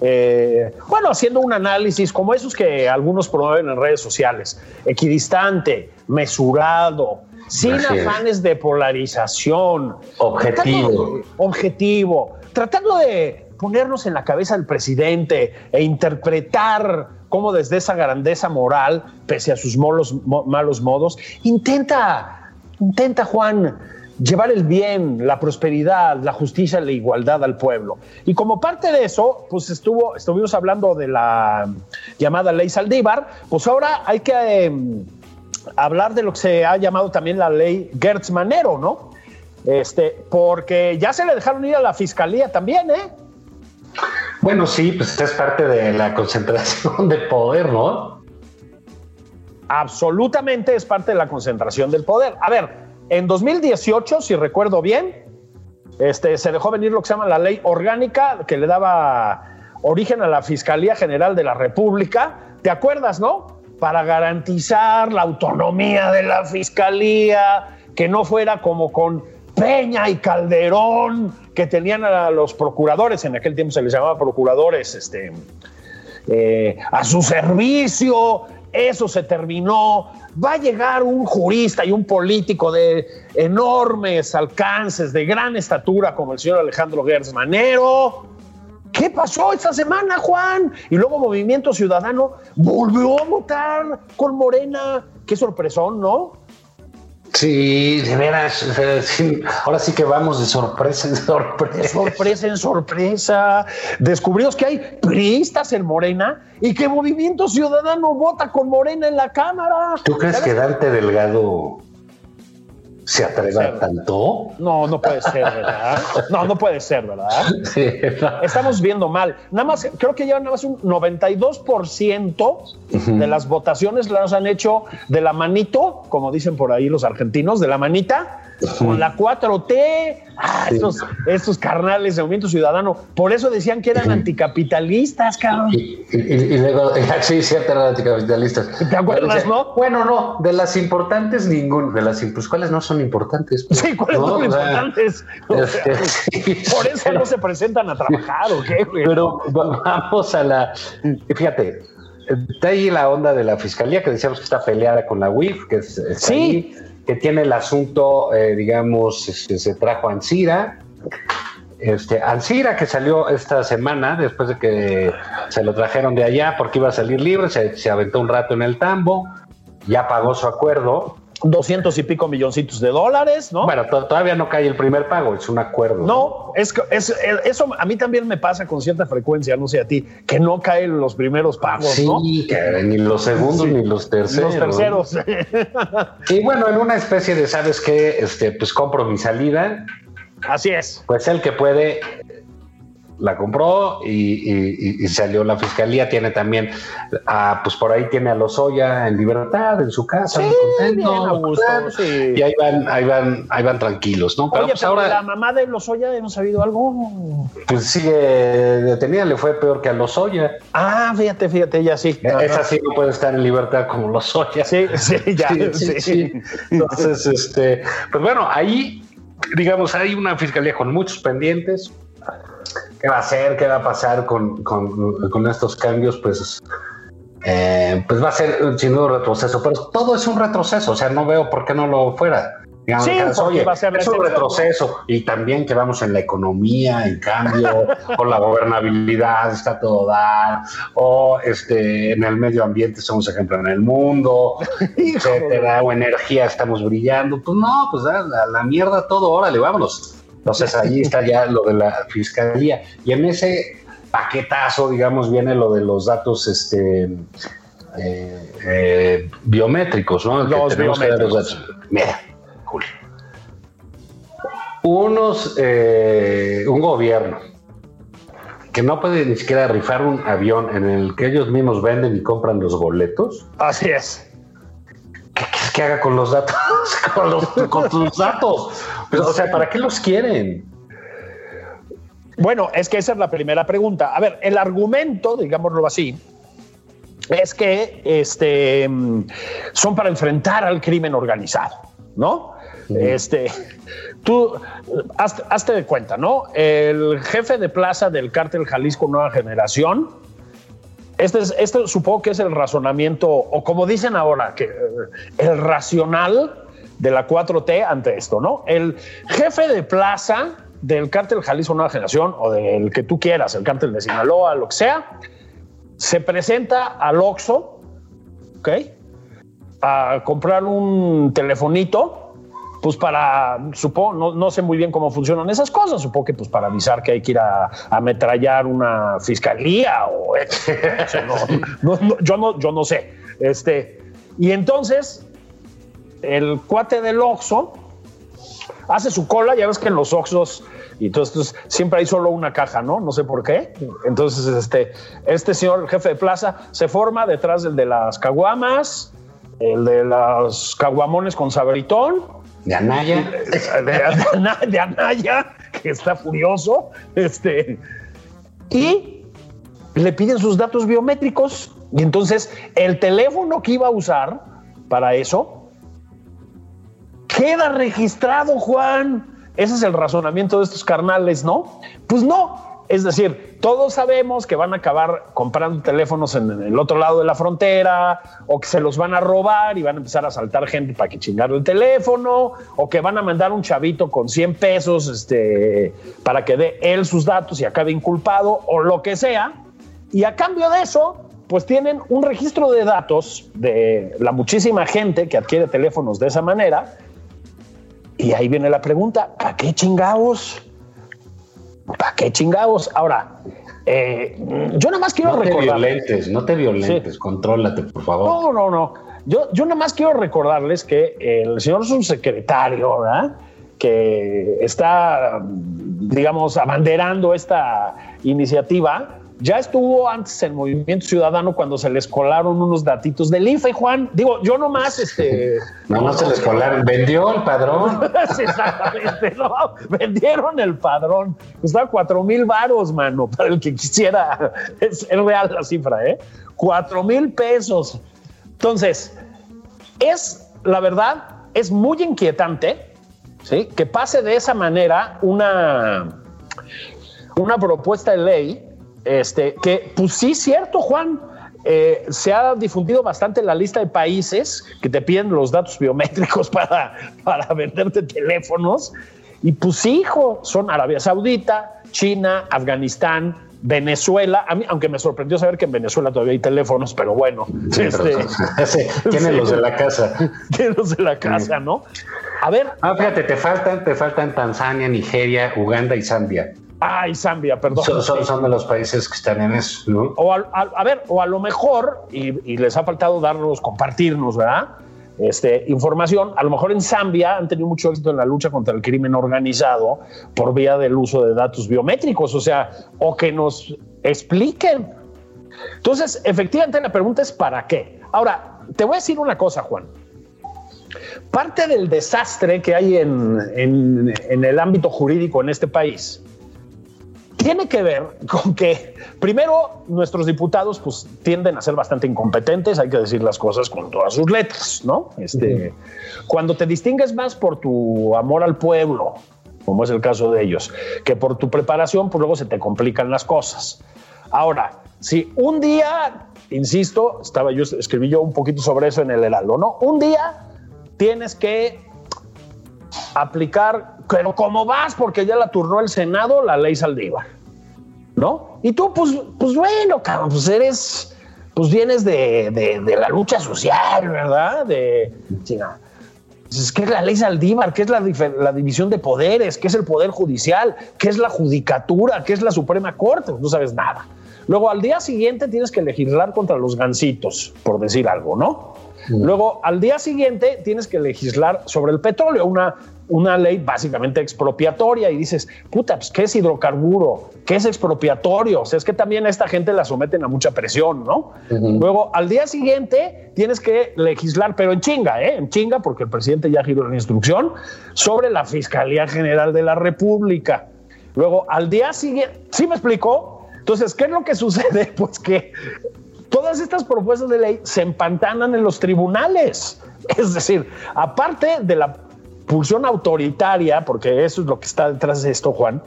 [0.00, 7.20] Eh, bueno, haciendo un análisis como esos que algunos promueven en redes sociales, equidistante, mesurado,
[7.48, 10.88] sin afanes de polarización, Objetivo.
[10.88, 17.96] tratando- objetivo, tratando de ponernos en la cabeza del presidente e interpretar cómo desde esa
[17.96, 23.76] grandeza moral, pese a sus malos modos, intenta, intenta Juan
[24.22, 27.98] llevar el bien, la prosperidad, la justicia la igualdad al pueblo.
[28.24, 31.68] Y como parte de eso, pues estuvo, estuvimos hablando de la
[32.20, 35.04] llamada ley Saldívar, pues ahora hay que em,
[35.74, 39.10] hablar de lo que se ha llamado también la ley Gertz Manero, ¿no?
[39.64, 43.10] Este, porque ya se le dejaron ir a la fiscalía también, ¿eh?
[44.44, 48.22] Bueno, sí, pues es parte de la concentración de poder, ¿no?
[49.68, 52.34] Absolutamente es parte de la concentración del poder.
[52.42, 52.68] A ver,
[53.08, 55.24] en 2018, si recuerdo bien,
[55.98, 59.48] este, se dejó venir lo que se llama la ley orgánica que le daba
[59.80, 62.38] origen a la Fiscalía General de la República.
[62.60, 63.62] ¿Te acuerdas, no?
[63.80, 71.32] Para garantizar la autonomía de la Fiscalía, que no fuera como con Peña y Calderón,
[71.54, 75.32] que tenían a los procuradores, en aquel tiempo se les llamaba procuradores, este,
[76.26, 80.10] eh, a su servicio, eso se terminó.
[80.42, 86.32] Va a llegar un jurista y un político de enormes alcances, de gran estatura, como
[86.32, 88.26] el señor Alejandro Gertz Manero.
[88.90, 90.72] ¿Qué pasó esta semana, Juan?
[90.90, 95.04] Y luego Movimiento Ciudadano volvió a votar con Morena.
[95.26, 96.43] Qué sorpresón, ¿no?
[97.34, 98.64] Sí, de veras.
[99.64, 101.88] ahora sí que vamos de sorpresa en sorpresa.
[101.88, 103.66] sorpresa en sorpresa.
[103.98, 109.30] Descubrimos que hay priistas en Morena y que Movimiento Ciudadano vota con Morena en la
[109.32, 109.96] Cámara.
[110.04, 110.52] ¿Tú crees ¿Sabes?
[110.52, 111.78] que Dante Delgado
[113.04, 114.52] se atreva tanto?
[114.58, 115.98] No, no puede ser, ¿verdad?
[116.30, 117.28] No, no puede ser, ¿verdad?
[117.64, 117.86] Sí,
[118.20, 118.42] no.
[118.42, 119.36] Estamos viendo mal.
[119.50, 122.74] Nada más, creo que ya nada más un 92%
[123.18, 127.60] de las votaciones las han hecho de la manito, como dicen por ahí los argentinos,
[127.60, 128.43] de la manita,
[128.78, 130.20] con la 4T.
[130.36, 130.80] Ah, Sí.
[131.28, 132.96] estos carnales de Movimiento Ciudadano.
[133.14, 135.72] Por eso decían que eran anticapitalistas, cabrón.
[135.72, 136.16] Y, y-
[136.54, 136.90] y luego,
[137.20, 138.88] sí, cierto, eran anticapitalistas.
[138.90, 139.74] ¿Te acuerdas, no?
[139.74, 141.94] Bueno, no, de las importantes, ningún.
[141.94, 143.66] De las pues, ¿cuáles no son importantes?
[143.70, 145.24] Sí, ¿cuáles No, son o importantes?
[145.48, 145.94] O sea, este,
[146.42, 149.04] sí, por eso no se presentan a trabajar, ¿o qué, güey?
[149.04, 150.72] Pero va- vamos a la.
[151.34, 151.82] Fíjate,
[152.28, 155.64] está ahí la onda de la fiscalía que decíamos que está peleada con la UIF,
[155.68, 156.32] que es, Sí.
[156.34, 160.78] ahí, que tiene el asunto, eh, digamos, este, se trajo a Ansira.
[161.78, 165.12] Este, Ansira que salió esta semana después de que
[165.48, 168.54] se lo trajeron de allá porque iba a salir libre, se, se aventó un rato
[168.54, 169.28] en el tambo,
[169.86, 171.16] ya pagó su acuerdo.
[171.44, 173.64] 200 y pico milloncitos de dólares, ¿no?
[173.66, 175.98] Bueno, to- todavía no cae el primer pago, es un acuerdo.
[176.04, 179.68] No, es, que- es, es- eso a mí también me pasa con cierta frecuencia, no
[179.68, 182.20] sé a ti, que no caen los primeros pagos, Sí, ¿no?
[182.48, 184.54] que ni los segundos ni los terceros.
[184.56, 185.16] Los terceros.
[186.30, 188.18] Y bueno, en una especie de, ¿sabes qué?
[188.18, 189.84] Este, pues compro mi salida.
[190.48, 191.02] Así es.
[191.06, 192.00] Pues el que puede
[193.24, 194.10] la compró y,
[194.52, 196.10] y- y- salió la fiscalía.
[196.10, 196.68] Tiene también,
[197.26, 201.40] a, pues por ahí tiene a Lozoya en libertad, en su casa, Sí, muy contento,
[201.50, 202.34] bien sí.
[202.36, 204.50] Y ahí van, ahí van, ahí van tranquilos, ¿no?
[204.50, 207.48] Pero Oye, pues pero ahora, la mamá de Lozoya hemos sabido algo.
[207.66, 210.52] pues sigue detenida, le fue peor que a Lozoya.
[210.74, 212.20] Ah, fíjate, fíjate, ella sí.
[212.22, 214.66] Esa sí no puede estar en libertad como Lozoya.
[214.66, 215.48] Sí, sí, ya.
[215.72, 215.98] Sí.
[216.00, 216.32] sí.
[216.70, 217.82] Entonces, este,
[218.12, 219.02] pues bueno, ahí,
[219.56, 221.90] digamos, hay una fiscalía con muchos pendientes.
[223.04, 223.58] ¿Qué va a hacer?
[223.58, 226.16] ¿Qué va a pasar con, con- con estos cambios?
[226.16, 226.58] Pues,
[227.44, 230.96] eh, pues va a ser sin duda un retroceso, pero todo es un retroceso, o
[230.96, 232.62] sea, no veo por qué no lo fuera.
[232.86, 233.12] Digamos, Sí,
[233.42, 237.06] oye, va a ser la es un retroceso y también que vamos en la economía,
[237.06, 237.86] en cambio,
[238.16, 240.62] con la gobernabilidad está todo dar,
[240.94, 244.54] o este, en el medio ambiente somos ejemplo en el mundo,
[244.96, 247.42] etcétera, o energía estamos brillando.
[247.42, 250.14] Pues no, pues a la, la mierda todo, órale, vámonos.
[250.44, 252.82] Entonces allí está ya lo de la fiscalía.
[253.02, 257.04] Y en ese paquetazo, digamos, viene lo de los datos este,
[257.96, 260.44] eh, eh, biométricos, ¿no?
[260.44, 261.58] Los biométricos.
[261.88, 262.20] Mira,
[262.64, 262.88] Julio.
[264.82, 267.38] Unos, eh, un gobierno
[268.74, 272.22] que no puede ni siquiera rifar un avión en el que ellos mismos venden y
[272.22, 274.30] compran los boletos, Así es.
[275.74, 276.56] ¿Qué haga con los datos?
[277.14, 278.82] con, los, con tus datos.
[279.10, 280.64] Pues, o sea, ¿para qué los quieren?
[282.38, 284.14] Bueno, es que esa es la primera pregunta.
[284.14, 286.16] A ver, el argumento, digámoslo así,
[287.28, 289.26] es que este, mm,
[289.72, 291.76] son para enfrentar al crimen organizado,
[292.16, 292.54] ¿no?
[292.88, 293.50] Este,
[294.24, 294.54] tú,
[295.16, 296.44] hazte, hazte de cuenta, ¿no?
[296.54, 300.10] El jefe de plaza del cártel Jalisco Nueva Generación,
[301.24, 304.70] este, es, supongo que es el razonamiento, o como dicen ahora, que eh,
[305.38, 306.64] el racional
[306.98, 308.62] de la 4T ante esto, ¿no?
[308.66, 308.96] El
[309.28, 313.92] jefe de plaza del cártel Jalisco Nueva Generación, o del que tú quieras, el cártel
[313.92, 315.18] de Sinaloa, lo que sea,
[315.96, 317.80] se presenta al Oxxo,
[318.58, 318.68] ¿ok?
[319.80, 322.23] A comprar un telefonito,
[322.84, 326.50] pues para, supongo, no, no sé muy bien cómo funcionan esas cosas, supongo que pues
[326.50, 330.34] para avisar que hay que ir a, ametrallar una fiscalía o
[331.80, 333.14] no yo no, yo no sé.
[333.40, 334.02] Este,
[334.36, 335.26] y entonces
[336.20, 337.72] el cuate del Oxxo
[338.88, 340.62] hace su cola, ya ves que en los Oxxos
[340.98, 343.00] y entonces pues, siempre hay solo una caja, ¿no?
[343.00, 343.72] No sé por qué.
[344.04, 344.92] Entonces, este,
[345.24, 349.10] este señor, el jefe de plaza, se forma detrás del de las caguamas,
[349.58, 353.30] el de los caguamones con saberitón, De Anaya.
[353.30, 355.46] de, de Ana- de Anaya,
[355.82, 357.78] que está furioso, este,
[358.70, 359.22] y
[359.94, 361.70] le piden sus datos biométricos.
[361.92, 364.40] Y entonces el teléfono que iba a usar
[364.88, 365.68] para eso
[367.28, 369.26] queda registrado, Juan.
[369.56, 371.80] Ese es el razonamiento de estos carnales, ¿no?
[372.08, 372.73] Pues no.
[372.88, 377.24] Es decir, todos sabemos que van a acabar comprando teléfonos en el otro lado de
[377.24, 380.66] la frontera, o que se los van a robar y van a empezar a saltar
[380.66, 384.54] gente para que chingar el teléfono, o que van a mandar un chavito con 100
[384.56, 389.54] pesos este, para que dé él sus datos y acabe inculpado, o lo que sea.
[390.12, 391.16] Y a cambio de eso,
[391.48, 396.42] pues tienen un registro de datos de la muchísima gente que adquiere teléfonos de esa
[396.42, 396.98] manera.
[398.18, 400.62] Y ahí viene la pregunta, ¿para qué chingados?
[401.86, 402.90] ¿Para qué chingados?
[402.94, 403.40] Ahora,
[403.86, 404.36] eh,
[404.78, 405.78] yo nada más quiero No te recordar.
[405.78, 408.26] violentes, no te violentes, contrólate, por favor.
[408.28, 408.94] No, no, no.
[409.26, 413.36] Yo, yo nada más quiero recordarles que el señor subsecretario, ¿verdad?
[413.78, 422.06] que está, digamos, abanderando esta iniciativa, ya estuvo antes en Movimiento Ciudadano cuando se les
[422.06, 424.08] colaron unos datitos del IFE, Juan.
[424.12, 425.58] Digo, yo nomás, este...
[425.88, 426.84] No, no se les colaron.
[426.84, 428.00] Vendió el padrón.
[428.38, 431.36] Exactamente, no, vendieron el padrón.
[431.60, 434.52] Costaba cuatro mil varos, mano, para el que quisiera.
[434.80, 436.18] Es, es real la cifra, ¿eh?
[436.56, 438.00] Cuatro mil pesos.
[438.52, 439.18] Entonces,
[439.98, 442.92] es, la verdad, es muy inquietante,
[443.42, 443.68] ¿sí?
[443.76, 446.20] Que pase de esa manera una,
[447.36, 448.73] una propuesta de ley,
[449.04, 451.20] este, que, pues sí, cierto, Juan,
[451.64, 456.50] eh, se ha difundido bastante la lista de países que te piden los datos biométricos
[456.50, 458.92] para, para venderte teléfonos.
[459.42, 464.44] Y pues sí, hijo, son Arabia Saudita, China, Afganistán, Venezuela.
[464.48, 467.82] A mí, aunque me sorprendió saber que en Venezuela todavía hay teléfonos, pero bueno, Sí,
[467.82, 468.14] este,
[468.66, 468.78] sí,
[469.10, 469.36] tienen sí.
[469.38, 470.14] los de la casa.
[470.54, 471.82] tienen los de la casa, ¿no?
[472.42, 476.52] A ver, Ah, fíjate, te faltan, te faltan Tanzania, Nigeria, Uganda y Zambia.
[476.86, 477.84] Ay, Zambia, perdón.
[477.84, 480.02] Son, son- son de los países que están en eso, ¿no?
[480.16, 483.60] O a, a- a ver, o a lo mejor, y, y les ha faltado darnos,
[483.60, 484.68] compartirnos, ¿verdad?
[485.18, 488.74] Este, información, a lo mejor en Zambia han tenido mucho éxito en la lucha contra
[488.74, 490.00] el crimen organizado
[490.34, 494.92] por vía del uso de datos biométricos, o sea, o que nos expliquen.
[495.76, 498.00] Entonces, efectivamente la pregunta es ¿para qué?
[498.12, 499.84] Ahora, te voy a decir una cosa, Juan.
[501.30, 506.22] Parte del desastre que hay en, en- en el ámbito jurídico en este país
[507.44, 512.88] tiene que ver con que, primero, nuestros diputados pues, tienden a ser bastante incompetentes, hay
[512.88, 515.10] que decir las cosas con todas sus letras, ¿no?
[515.18, 515.74] Este,
[516.26, 519.14] Cuando te distingues más por tu amor al pueblo,
[519.66, 520.72] como es el caso de ellos,
[521.04, 523.84] que por tu preparación, pues luego se te complican las cosas.
[524.30, 529.22] Ahora, si un día, insisto, estaba yo, escribí yo un poquito sobre eso en el
[529.22, 529.76] Heraldo, ¿no?
[529.82, 530.46] Un día
[530.96, 531.78] tienes que
[533.14, 537.26] aplicar, pero como vas, porque ya la turnó el Senado, la ley Saldívar,
[538.16, 538.58] ¿no?
[538.62, 541.16] Y tú, pues, pues bueno, cabrón, pues eres,
[541.54, 544.66] pues vienes de, de, de la lucha social, ¿verdad?
[544.66, 545.12] De,
[545.42, 545.78] chinga,
[546.54, 547.72] pues, ¿Qué es la ley Saldívar?
[547.72, 549.58] ¿Qué es la, la, división de poderes?
[549.58, 550.76] ¿Qué es el poder judicial?
[550.98, 552.22] ¿Qué es la judicatura?
[552.22, 553.32] ¿Qué es la Suprema Corte?
[553.40, 554.06] No sabes nada.
[554.46, 558.74] Luego al día siguiente tienes que legislar contra los gansitos, por decir algo, ¿no?
[559.08, 562.74] Luego al día siguiente tienes que legislar sobre el petróleo, una,
[563.08, 567.30] una ley básicamente expropiatoria y dices, puta, pues, ¿qué es hidrocarburo?
[567.44, 568.62] ¿Qué es expropiatorio?
[568.62, 571.32] O sea, es que también a esta gente la someten a mucha presión, ¿no?
[571.50, 575.36] Luego, al día siguiente tienes que legislar, pero en chinga, ¿eh?
[575.36, 577.52] En chinga, porque el presidente ya giró la instrucción
[577.92, 580.68] sobre la Fiscalía General de la República.
[581.14, 583.46] Luego, al día siguiente, ¿sí me explicó?
[583.58, 584.92] Entonces, ¿qué es lo que sucede?
[584.96, 585.52] Pues que
[586.30, 589.80] todas estas propuestas de ley se empantanan en los tribunales.
[590.16, 591.96] Es decir, aparte de la
[592.46, 595.82] pulsión autoritaria, porque eso es lo que está detrás de esto, Juan,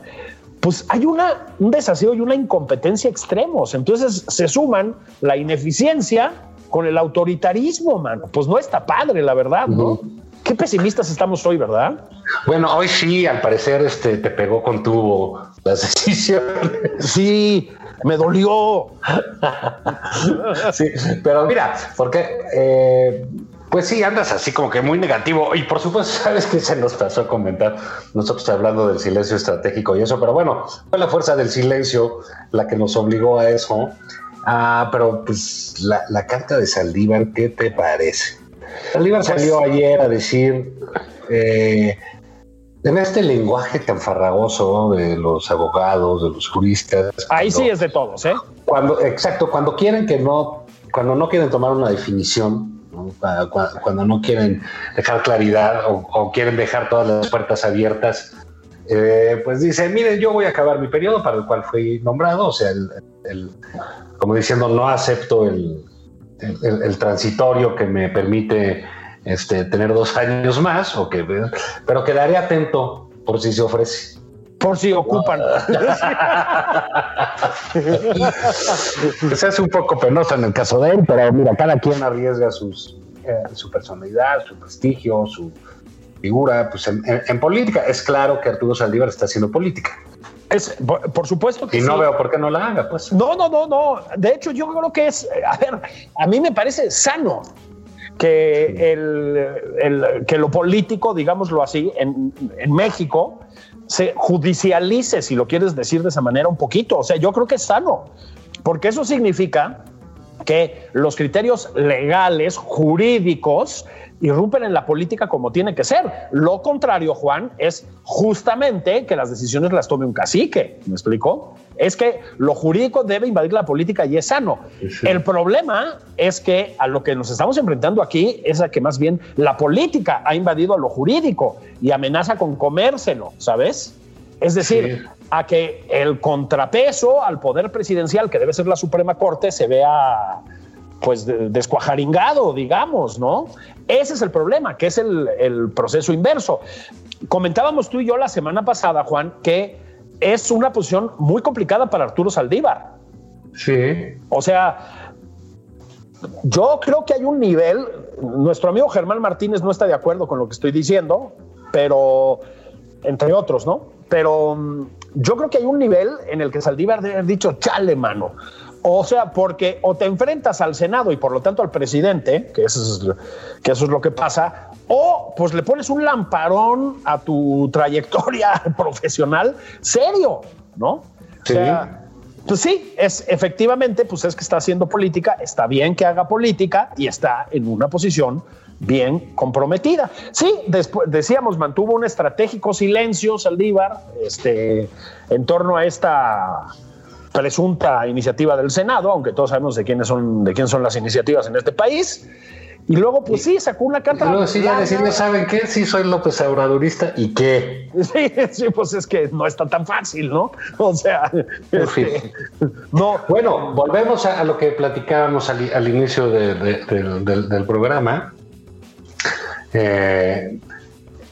[0.60, 3.74] pues hay una, un desafío y una incompetencia extremos.
[3.74, 6.34] Entonces se suman la ineficiencia
[6.70, 8.26] con el autoritarismo, mano.
[8.32, 10.00] Pues no está padre, la verdad, ¿no?
[10.44, 12.00] Qué pesimistas estamos hoy, ¿verdad?
[12.46, 16.92] Bueno, hoy sí, al parecer, este te pegó con tu las decisiones.
[17.00, 17.70] Sí,
[18.04, 18.88] me dolió.
[20.72, 20.86] sí,
[21.24, 23.26] pero mira, porque eh,
[23.70, 25.54] pues sí, andas así como que muy negativo.
[25.56, 27.76] Y por supuesto, sabes que se nos pasó a comentar
[28.14, 32.20] nosotros hablando del silencio estratégico y eso, pero bueno, fue la fuerza del silencio
[32.52, 33.90] la que nos obligó a eso.
[34.46, 38.40] Ah, pero pues la, carta de Saldívar, ¿qué te parece?
[38.94, 40.74] Saldívar pues salió ayer a decir
[41.30, 41.98] eh,
[42.84, 47.14] en este lenguaje tan farragoso de los abogados, de los juristas.
[47.30, 48.36] Ahí sí es de todos, ¿eh?
[48.64, 52.77] Cuando, exacto, cuando quieren que no, cuando no quieren tomar una definición,
[53.84, 54.62] cuando, no quieren
[54.96, 58.36] dejar claridad o, quieren dejar todas las puertas abiertas,
[58.90, 62.48] eh, pues dice, miren, yo voy a acabar mi periodo para el cual fui nombrado,
[62.48, 63.52] o sea, el,
[64.18, 65.84] como diciendo, no acepto el,
[67.00, 68.86] transitorio que me permite
[69.26, 70.96] este, tener dos años más,
[71.86, 74.20] pero quedaré atento por si se ofrece
[74.60, 75.42] por si ocupan.
[79.32, 82.98] hace un poco penoso en el caso de él, pero mira, cada quien arriesga sus,
[83.24, 85.52] eh, su personalidad, su prestigio, su
[86.22, 86.70] figura.
[86.70, 89.92] Pues en, política es claro que Arturo Saldívar está haciendo política.
[90.50, 90.78] Es,
[91.14, 93.12] por, supuesto que y no veo por qué no la haga, pues.
[93.12, 94.02] No, no, no, no.
[94.16, 95.82] De hecho, yo creo que es, a ver,
[96.18, 97.42] a mí me parece sano
[98.18, 103.42] que, el, que lo político, digámoslo así, en, en México,
[103.88, 107.00] se judicialice, si lo quieres decir de esa manera, un poquito.
[107.00, 108.06] O sea, yo creo que es sano,
[108.64, 109.84] porque eso significa
[110.46, 113.86] que los criterios legales, jurídicos,
[114.22, 116.12] irrumpen en la política como tiene que ser.
[116.32, 120.80] Lo contrario, Juan, es justamente que las decisiones las tome un cacique.
[120.86, 121.56] ¿Me explico?
[121.78, 124.60] Es que lo jurídico debe invadir la política y es sano.
[125.04, 128.98] El problema es que a lo que nos estamos enfrentando aquí es a que más
[128.98, 133.96] bien la política ha invadido a lo jurídico y amenaza con comérselo, ¿sabes?
[134.40, 139.52] Es decir, a que el contrapeso al poder presidencial, que debe ser la Suprema Corte,
[139.52, 140.42] se vea
[141.02, 143.46] pues descuajaringado, digamos, ¿no?
[143.88, 146.60] Ese es el problema, que es el, proceso inverso.
[147.30, 149.78] Comentábamos tú y yo la semana pasada, Juan, que
[150.20, 152.96] es una posición muy complicada para Arturo Saldívar.
[153.54, 154.18] Sí.
[154.30, 155.14] O sea,
[156.44, 157.86] yo creo que hay un nivel,
[158.22, 161.34] nuestro amigo Germán Martínez no está de acuerdo con lo que estoy diciendo,
[161.72, 162.40] pero
[163.04, 163.86] entre otros, ¿no?
[164.10, 167.54] Pero mm, yo creo que hay un nivel en el que Saldívar debe haber dicho,
[167.60, 168.34] chale, mano.
[168.82, 172.64] O sea, porque o te enfrentas al Senado y por lo tanto al presidente, que
[172.64, 173.18] eso es,
[173.62, 178.62] que eso es lo que pasa, o pues le pones un lamparón a tu trayectoria
[178.78, 180.42] profesional serio,
[180.76, 181.04] ¿no?
[181.44, 181.54] Sí.
[181.54, 182.04] O sea,
[182.48, 186.92] pues sí, es efectivamente, pues es que está haciendo política, está bien que haga política
[186.96, 188.42] y está en una posición
[188.80, 190.10] bien comprometida.
[190.32, 194.90] Sí, después decíamos, mantuvo un estratégico silencio Saldívar este,
[195.30, 196.68] en torno a esta
[197.34, 201.48] presunta iniciativa del Senado, aunque todos sabemos de quiénes son, de quién son las iniciativas
[201.48, 202.30] en este país.
[202.90, 204.26] Y luego, pues sí, sacó una carta.
[204.26, 205.68] Y luego sí, ya decirle, ¿saben qué?
[205.68, 207.90] Sí, soy López Obradorista y qué.
[207.98, 210.52] Sí, sí, pues es que no está tan fácil, ¿no?
[210.78, 211.32] O sea,
[211.72, 212.32] este,
[212.92, 213.20] no.
[213.28, 218.34] Bueno, volvemos a, lo que platicábamos al, inicio del, programa.
[219.74, 220.60] Eh,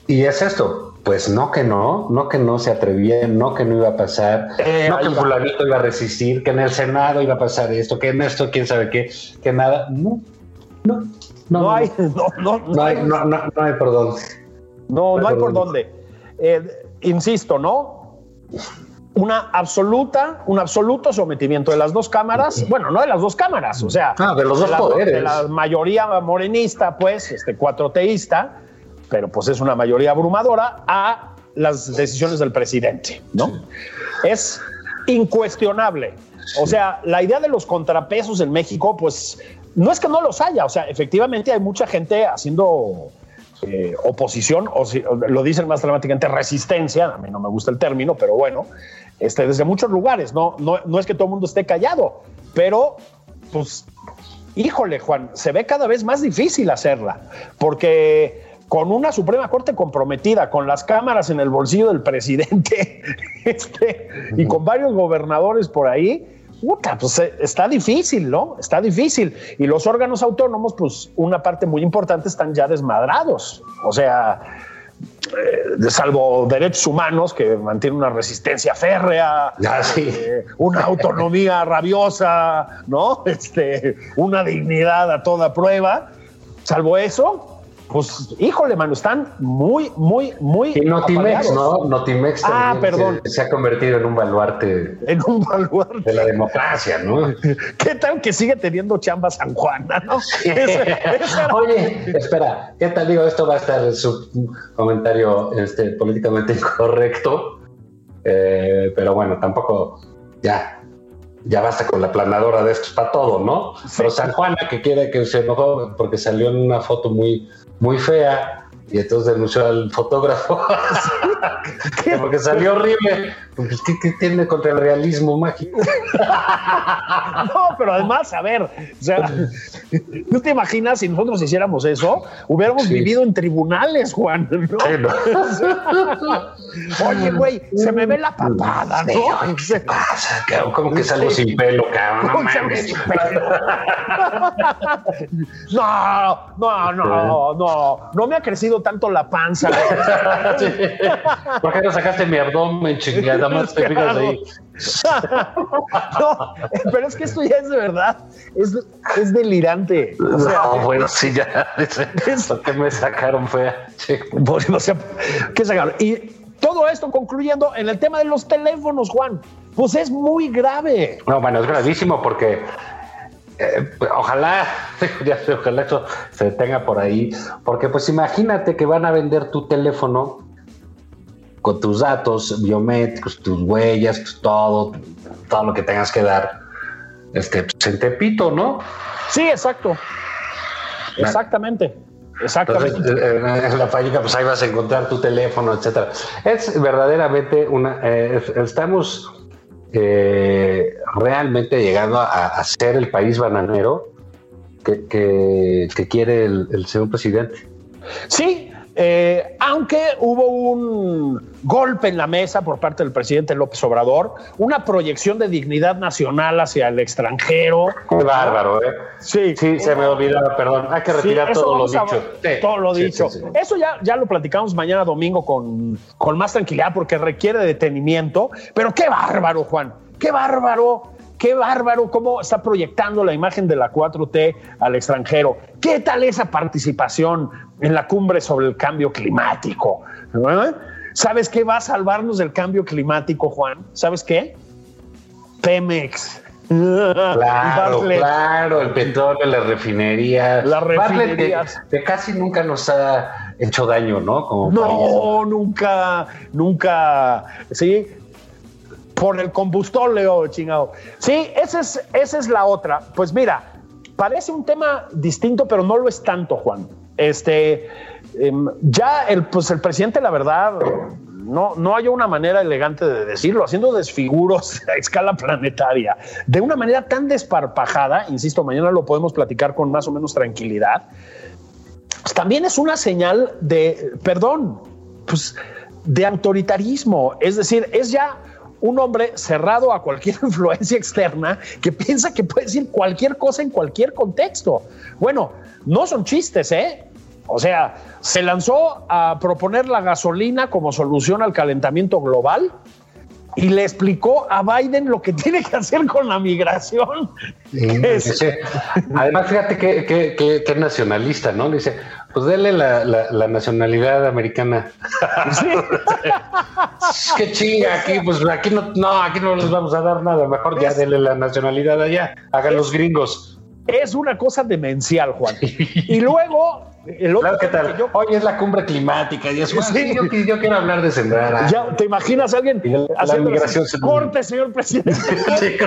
[0.08, 3.78] y es esto, pues no que no, no que no se atrevía, no que no
[3.78, 7.36] iba a pasar, eh, no que fulanito iba a resistir, que en el Senado iba
[7.36, 9.10] a pasar esto, que en esto quién sabe qué,
[9.41, 10.22] que nada, no,
[10.84, 11.03] no,
[11.50, 14.22] no, hay, no, no, no, hay, no, no, hay por dónde.
[14.88, 15.91] No, no hay por dónde.
[16.39, 16.62] Eh,
[17.02, 18.18] insisto, ¿no?
[19.14, 23.82] Una absoluta, un absoluto sometimiento de las dos cámaras, bueno, no de las dos cámaras,
[23.82, 25.14] o sea, Ah, de los dos la, poderes.
[25.14, 28.58] de la mayoría morenista, pues, este cuatroteísta,
[29.10, 33.62] pero pues es una mayoría abrumadora, a las decisiones del presidente, ¿no?
[34.24, 34.60] Es
[35.08, 36.14] incuestionable.
[36.62, 39.39] O sea, la idea de los contrapesos en México, pues,
[39.76, 43.11] no es que no los haya, o sea, efectivamente hay mucha gente haciendo
[43.61, 47.78] eh, oposición, o, si, lo dicen más dramáticamente, resistencia, a mí no me gusta el
[47.78, 48.65] término, pero bueno,
[49.19, 52.23] este, desde muchos lugares, no, no, no es que todo el mundo esté callado,
[52.53, 52.97] pero
[53.51, 53.86] pues,
[54.55, 57.21] híjole, Juan, se ve cada vez más difícil hacerla,
[57.57, 63.01] porque con una Suprema Corte comprometida, con las cámaras en el bolsillo del presidente,
[63.45, 66.28] este, y con varios gobernadores por ahí,
[66.62, 68.56] puta, pues eh, está difícil, ¿no?
[68.60, 69.36] Está difícil.
[69.58, 73.64] Y los órganos autónomos, pues una parte muy importante están ya desmadrados.
[73.84, 74.41] O sea,
[75.38, 80.08] eh, salvo derechos humanos que mantienen una resistencia férrea, Ah, sí.
[80.10, 83.24] eh, una autonomía rabiosa, ¿no?
[83.26, 86.10] Este, una dignidad a toda prueba.
[86.64, 87.55] Salvo eso,
[87.88, 90.72] pues, híjole, mano, están muy, muy, muy.
[90.76, 91.52] Y Notimex.
[91.54, 91.86] ¿no?
[91.86, 93.22] Notimex Ah, perdón.
[93.26, 96.02] Se, se ha convertido en un baluarte En un baluarte.
[96.04, 97.28] de la democracia, ¿no?
[97.78, 100.18] ¿Qué tal que sigue teniendo chamba San Juana, no?
[100.44, 103.08] Ese- ese era- Oye, espera, ¿qué tal?
[103.08, 104.30] Digo, esto va a estar en su
[104.76, 107.60] comentario este, políticamente incorrecto,
[108.24, 110.02] eh, pero bueno, tampoco
[110.42, 110.82] ya,
[111.46, 113.74] ya basta con la planadora de estos para todo, ¿no?
[113.96, 117.48] Pero San Juana que quiere que se enojó porque salió en una foto muy,
[117.80, 120.62] muy fea y entonces denunció al fotógrafo
[122.04, 123.34] que porque salió horrible.
[123.56, 125.80] Pues, ¿qué, qué tiene contra el realismo mágico?
[127.54, 128.70] No, pero además, a ver, o
[129.00, 129.30] sea,
[130.30, 132.24] ¿no te imaginas si nosotros hiciéramos eso?
[132.48, 132.94] Hubiéramos Sí.
[132.94, 134.78] vivido en tribunales, Juan, ¿no?
[134.80, 135.10] Sí, ¿no?
[137.10, 139.56] Oye, güey, se me ve la papada, ¿no?
[139.68, 140.74] ¿Qué pasa, cabrón?
[140.74, 142.46] ¿Cómo que salgo sin pelo, cabrón?
[145.72, 146.36] No.
[146.58, 149.69] No, no, no, no, no me ha crecido tanto la panza.
[150.57, 150.67] Sí.
[151.61, 153.49] ¿Por qué no sacaste mi abdomen, chingada?
[153.49, 154.39] Más te fijas ahí.
[156.19, 156.53] No,
[156.91, 158.17] pero es que esto ya es de verdad,
[158.55, 158.78] es,
[159.15, 160.17] es delirante.
[160.19, 161.67] O sea, no, bueno, sí, ya.
[162.47, 163.88] ¿Por qué me sacaron fea?
[163.95, 164.17] Sí.
[164.45, 164.95] Pues, o sea,
[165.55, 165.93] ¿qué sacaron?
[165.99, 166.15] Y
[166.59, 169.41] todo esto concluyendo en el tema de los teléfonos, Juan,
[169.76, 171.19] pues es muy grave.
[171.28, 172.61] No, bueno, es gravísimo porque
[173.60, 174.66] eh, pues, ojalá,
[175.26, 177.32] ya sé, ojalá eso se detenga por ahí,
[177.64, 180.39] porque pues imagínate que van a vender tu teléfono
[181.62, 184.91] con tus datos biométricos, tus huellas, pues, todo,
[185.49, 186.60] todo lo que tengas que dar,
[187.34, 188.80] este, pues, en Tepito, ¿no?
[189.30, 189.97] Sí, exacto.
[191.18, 191.95] Exactamente.
[192.41, 192.97] Exactamente.
[192.97, 196.10] Entonces, eh, en la fábrica, pues ahí vas a encontrar tu teléfono, etcétera.
[196.43, 197.99] Es verdaderamente una.
[198.03, 199.32] eh, es- estamos
[199.96, 204.12] eh, realmente llegando a, a ser el país bananero
[204.84, 207.68] que, que- quiere el, el señor presidente.
[208.28, 214.36] Sí, eh, aunque hubo un golpe en la mesa por parte del presidente López Obrador,
[214.58, 217.88] una proyección de dignidad nacional hacia el extranjero.
[218.10, 218.93] Qué bárbaro, ¿eh?
[219.20, 220.88] Sí, Sí, se me olvidaba, perdón.
[220.91, 222.24] Hay que retirar todo lo dicho.
[222.41, 222.50] Sí.
[222.62, 223.28] Todo lo Sí, dicho.
[223.54, 228.50] Eso ya, ya lo platicamos mañana domingo con, con más tranquilidad porque requiere detenimiento.
[228.74, 229.93] Pero qué bárbaro, Juan.
[230.20, 231.16] Qué bárbaro.
[231.38, 235.58] Qué bárbaro cómo está proyectando la imagen de la 4T al extranjero.
[235.82, 237.50] ¿Qué tal esa participación
[237.82, 240.01] en la cumbre sobre el cambio climático?
[241.13, 243.86] ¿Sabes qué va a salvarnos del cambio climático, Juan?
[243.93, 244.55] ¿Sabes qué?
[245.61, 246.41] Pemex.
[246.67, 248.19] Claro, Bartlett.
[248.19, 250.65] claro, el petróleo, las refinerías.
[250.65, 251.80] Las refinerías.
[251.89, 254.47] que, que casi nunca nos ha hecho daño, ¿no?
[254.47, 254.76] Como país.
[254.76, 258.07] No, nunca, nunca, sí,
[259.13, 260.91] por el combustóleo, chingado.
[261.19, 262.99] Sí, esa es, esa es la otra.
[263.15, 263.63] Pues mira,
[264.15, 266.88] parece un tema distinto, pero no lo es tanto, Juan.
[267.18, 267.88] Este,
[268.39, 270.74] em, ya el, pues el presidente, la verdad,
[271.30, 276.76] no, no hay una manera elegante de decirlo, haciendo desfiguros a escala planetaria, de una
[276.76, 281.03] manera tan desparpajada, insisto, mañana lo podemos platicar con más o menos tranquilidad,
[282.22, 284.82] pues también es una señal de, perdón,
[285.28, 285.55] pues
[286.05, 287.36] de autoritarismo.
[287.39, 288.38] Es decir, es ya
[288.82, 293.69] un hombre cerrado a cualquier influencia externa que piensa que puede decir cualquier cosa en
[293.69, 294.84] cualquier contexto.
[295.19, 295.51] Bueno,
[295.86, 297.03] no son chistes, ¿eh?
[297.47, 302.71] O sea, se lanzó a proponer la gasolina como solución al calentamiento global
[303.56, 307.32] y le explicó a Biden lo que tiene que hacer con la migración.
[309.16, 311.70] Además, fíjate que, que, que, nacionalista, ¿no?
[311.70, 311.97] Le dice,
[312.34, 314.91] pues dele la, la, nacionalidad americana.
[315.51, 315.68] Sí.
[317.38, 320.47] Qué chinga aquí, pues aquí no, no, aquí no les vamos a dar nada.
[320.47, 323.60] Mejor ya dele la nacionalidad allá, hagan los gringos.
[323.88, 325.56] Es una cosa demencial, Juan.
[325.62, 327.95] Y luego el otro ¿qué tal?
[328.14, 329.82] Hoy es la cumbre climática y eso.
[329.82, 331.70] Sí, yo, quiero hablar de sembrar.
[331.70, 332.82] Ya, ¿Te imaginas a alguien
[333.18, 333.86] haciendo la migración?
[334.01, 335.14] Corte, señor presidente.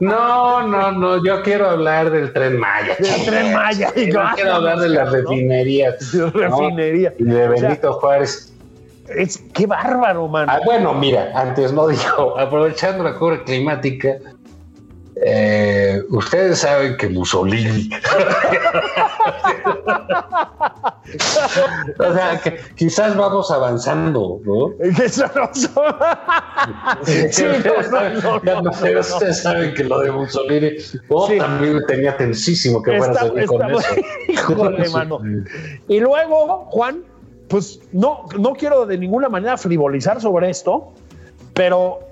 [0.00, 1.24] no, no, no.
[1.24, 2.96] Yo quiero hablar del tren Maya.
[2.98, 3.92] Del tren Maya.
[3.94, 6.12] Yo quiero hablar de las refinerías.
[6.12, 7.14] De refinería.
[7.18, 8.52] Y de Benito Juárez.
[9.08, 10.52] Es qué bárbaro, mano.
[10.52, 14.18] Ah, bueno, mira, antes no dijo, aprovechando la cumbre climática,
[15.22, 17.90] eh, ustedes saben que Mussolini.
[21.98, 24.72] o sea, que quizás vamos avanzando, ¿no?
[28.70, 30.70] ustedes saben que lo de Mussolini
[31.10, 33.94] oh, también tenía tensísimo que fuera a con eso.
[34.28, 35.20] Híjole, mano.
[35.88, 37.04] Y luego, Juan,
[37.48, 40.94] pues no, no quiero de ninguna manera frivolizar sobre esto,
[41.52, 42.09] pero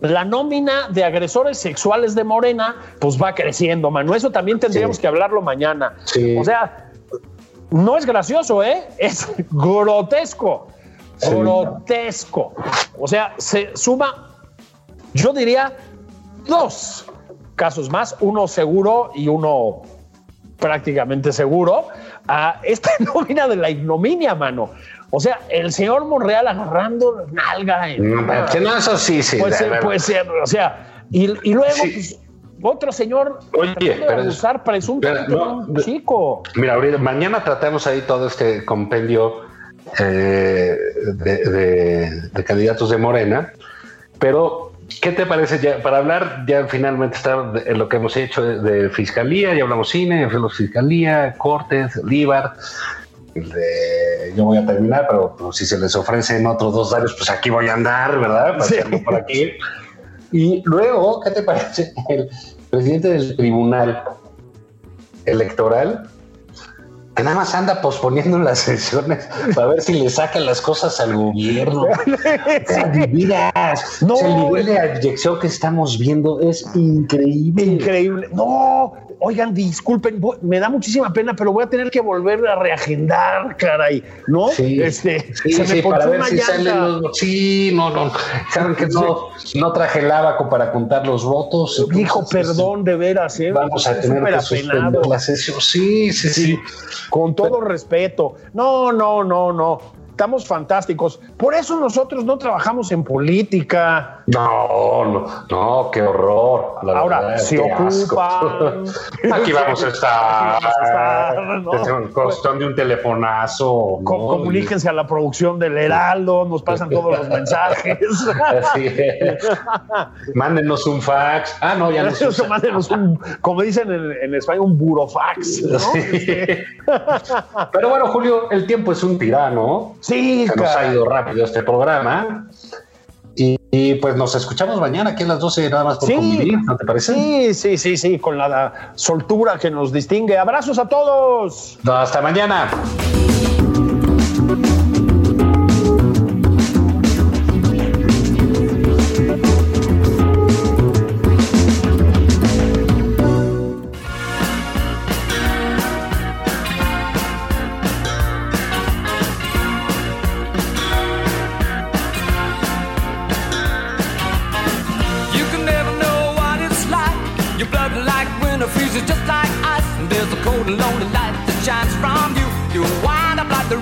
[0.00, 4.14] la nómina de agresores sexuales de Morena, pues va creciendo, mano.
[4.14, 5.94] Eso también tendríamos que hablarlo mañana.
[6.38, 6.90] O sea,
[7.70, 8.86] no es gracioso, ¿eh?
[8.98, 10.68] Es grotesco.
[11.20, 12.54] Grotesco.
[12.98, 14.28] O sea, se suma,
[15.14, 15.76] yo diría,
[16.46, 17.06] dos
[17.56, 19.82] casos más, uno seguro y uno
[20.58, 21.88] prácticamente seguro,
[22.26, 24.70] a esta nómina de la ignominia, mano.
[25.10, 27.88] O sea, el señor Monreal agarrando nalga.
[27.88, 29.38] En, no, no, eso sí, sí.
[29.38, 32.18] Puede ser, puede ser, o sea, y, y luego pues,
[32.62, 33.74] otro señor Oye,
[34.06, 36.42] pero usar presuntamente un chico.
[36.56, 39.42] Mira, ahorita, mañana tratamos ahí todo este compendio
[39.98, 40.76] eh,
[41.14, 43.52] de, de, candidatos de Morena,
[44.18, 45.82] pero ¿qué te parece ya?
[45.82, 50.26] Para hablar, ya finalmente está lo que hemos hecho de, fiscalía, ya hablamos cine, ya
[50.26, 52.54] hablamos fiscalía, cortes, Líbar
[53.34, 57.50] yo voy a terminar, pero pues, si se les ofrecen otros dos años, pues aquí
[57.50, 58.58] voy a andar, ¿verdad?
[59.04, 59.52] por aquí.
[60.32, 61.92] Y luego, ¿qué te parece?
[62.08, 62.28] El
[62.70, 64.04] presidente del tribunal
[65.24, 66.08] electoral
[67.18, 71.16] que nada más anda posponiendo las sesiones para ver si le sacan las cosas al
[71.16, 71.86] gobierno.
[74.02, 74.20] no.
[74.20, 77.64] el nivel de abyección que estamos viendo es increíble.
[77.64, 78.28] Increíble.
[78.32, 83.56] No, oigan, disculpen, me da muchísima pena, pero voy a tener que volver a reagendar,
[83.56, 84.48] caray, ¿no?
[84.48, 87.16] Sí, este, se me para ver si salen los...
[87.18, 88.12] Sí, no, no,
[88.52, 91.86] saben que no, no traje el abaco para contar los votos.
[91.90, 93.52] Dijo, perdón, de veras, ¿eh?
[93.52, 95.60] Vamos a tener que suspender la sesión.
[95.60, 96.58] Sí, sí, sí.
[97.10, 98.34] Con todo respeto.
[98.52, 101.20] No, no, no, no estamos fantásticos.
[101.36, 104.17] Por eso nosotros no trabajamos en política.
[104.28, 106.74] No, no, no qué horror.
[106.94, 108.84] Ahora, se ocupan.
[109.32, 111.62] Aquí vamos a estar.
[111.62, 112.12] ¿no?
[112.12, 114.00] Cuestión de un telefonazo.
[114.04, 117.98] Comuníquense a la producción del Heraldo, nos pasan todos los mensajes.
[118.44, 118.90] Así
[120.34, 121.56] Mándenos un fax.
[121.62, 122.10] Ah, no, ya no.
[122.48, 125.62] Mándenos un, como dicen en, en España, un burofax.
[127.72, 129.96] Pero bueno, Julio, el tiempo es un tirano.
[130.00, 132.46] Sí, Se nos ha ido rápido este programa.
[133.40, 136.84] Y, pues nos escuchamos mañana aquí a las 12 nada más por convivir, ¿no te
[136.84, 137.14] parece?
[137.14, 140.36] Sí, sí, sí, sí, con la soltura que nos distingue.
[140.36, 141.78] Abrazos a todos.
[141.86, 142.68] hasta mañana.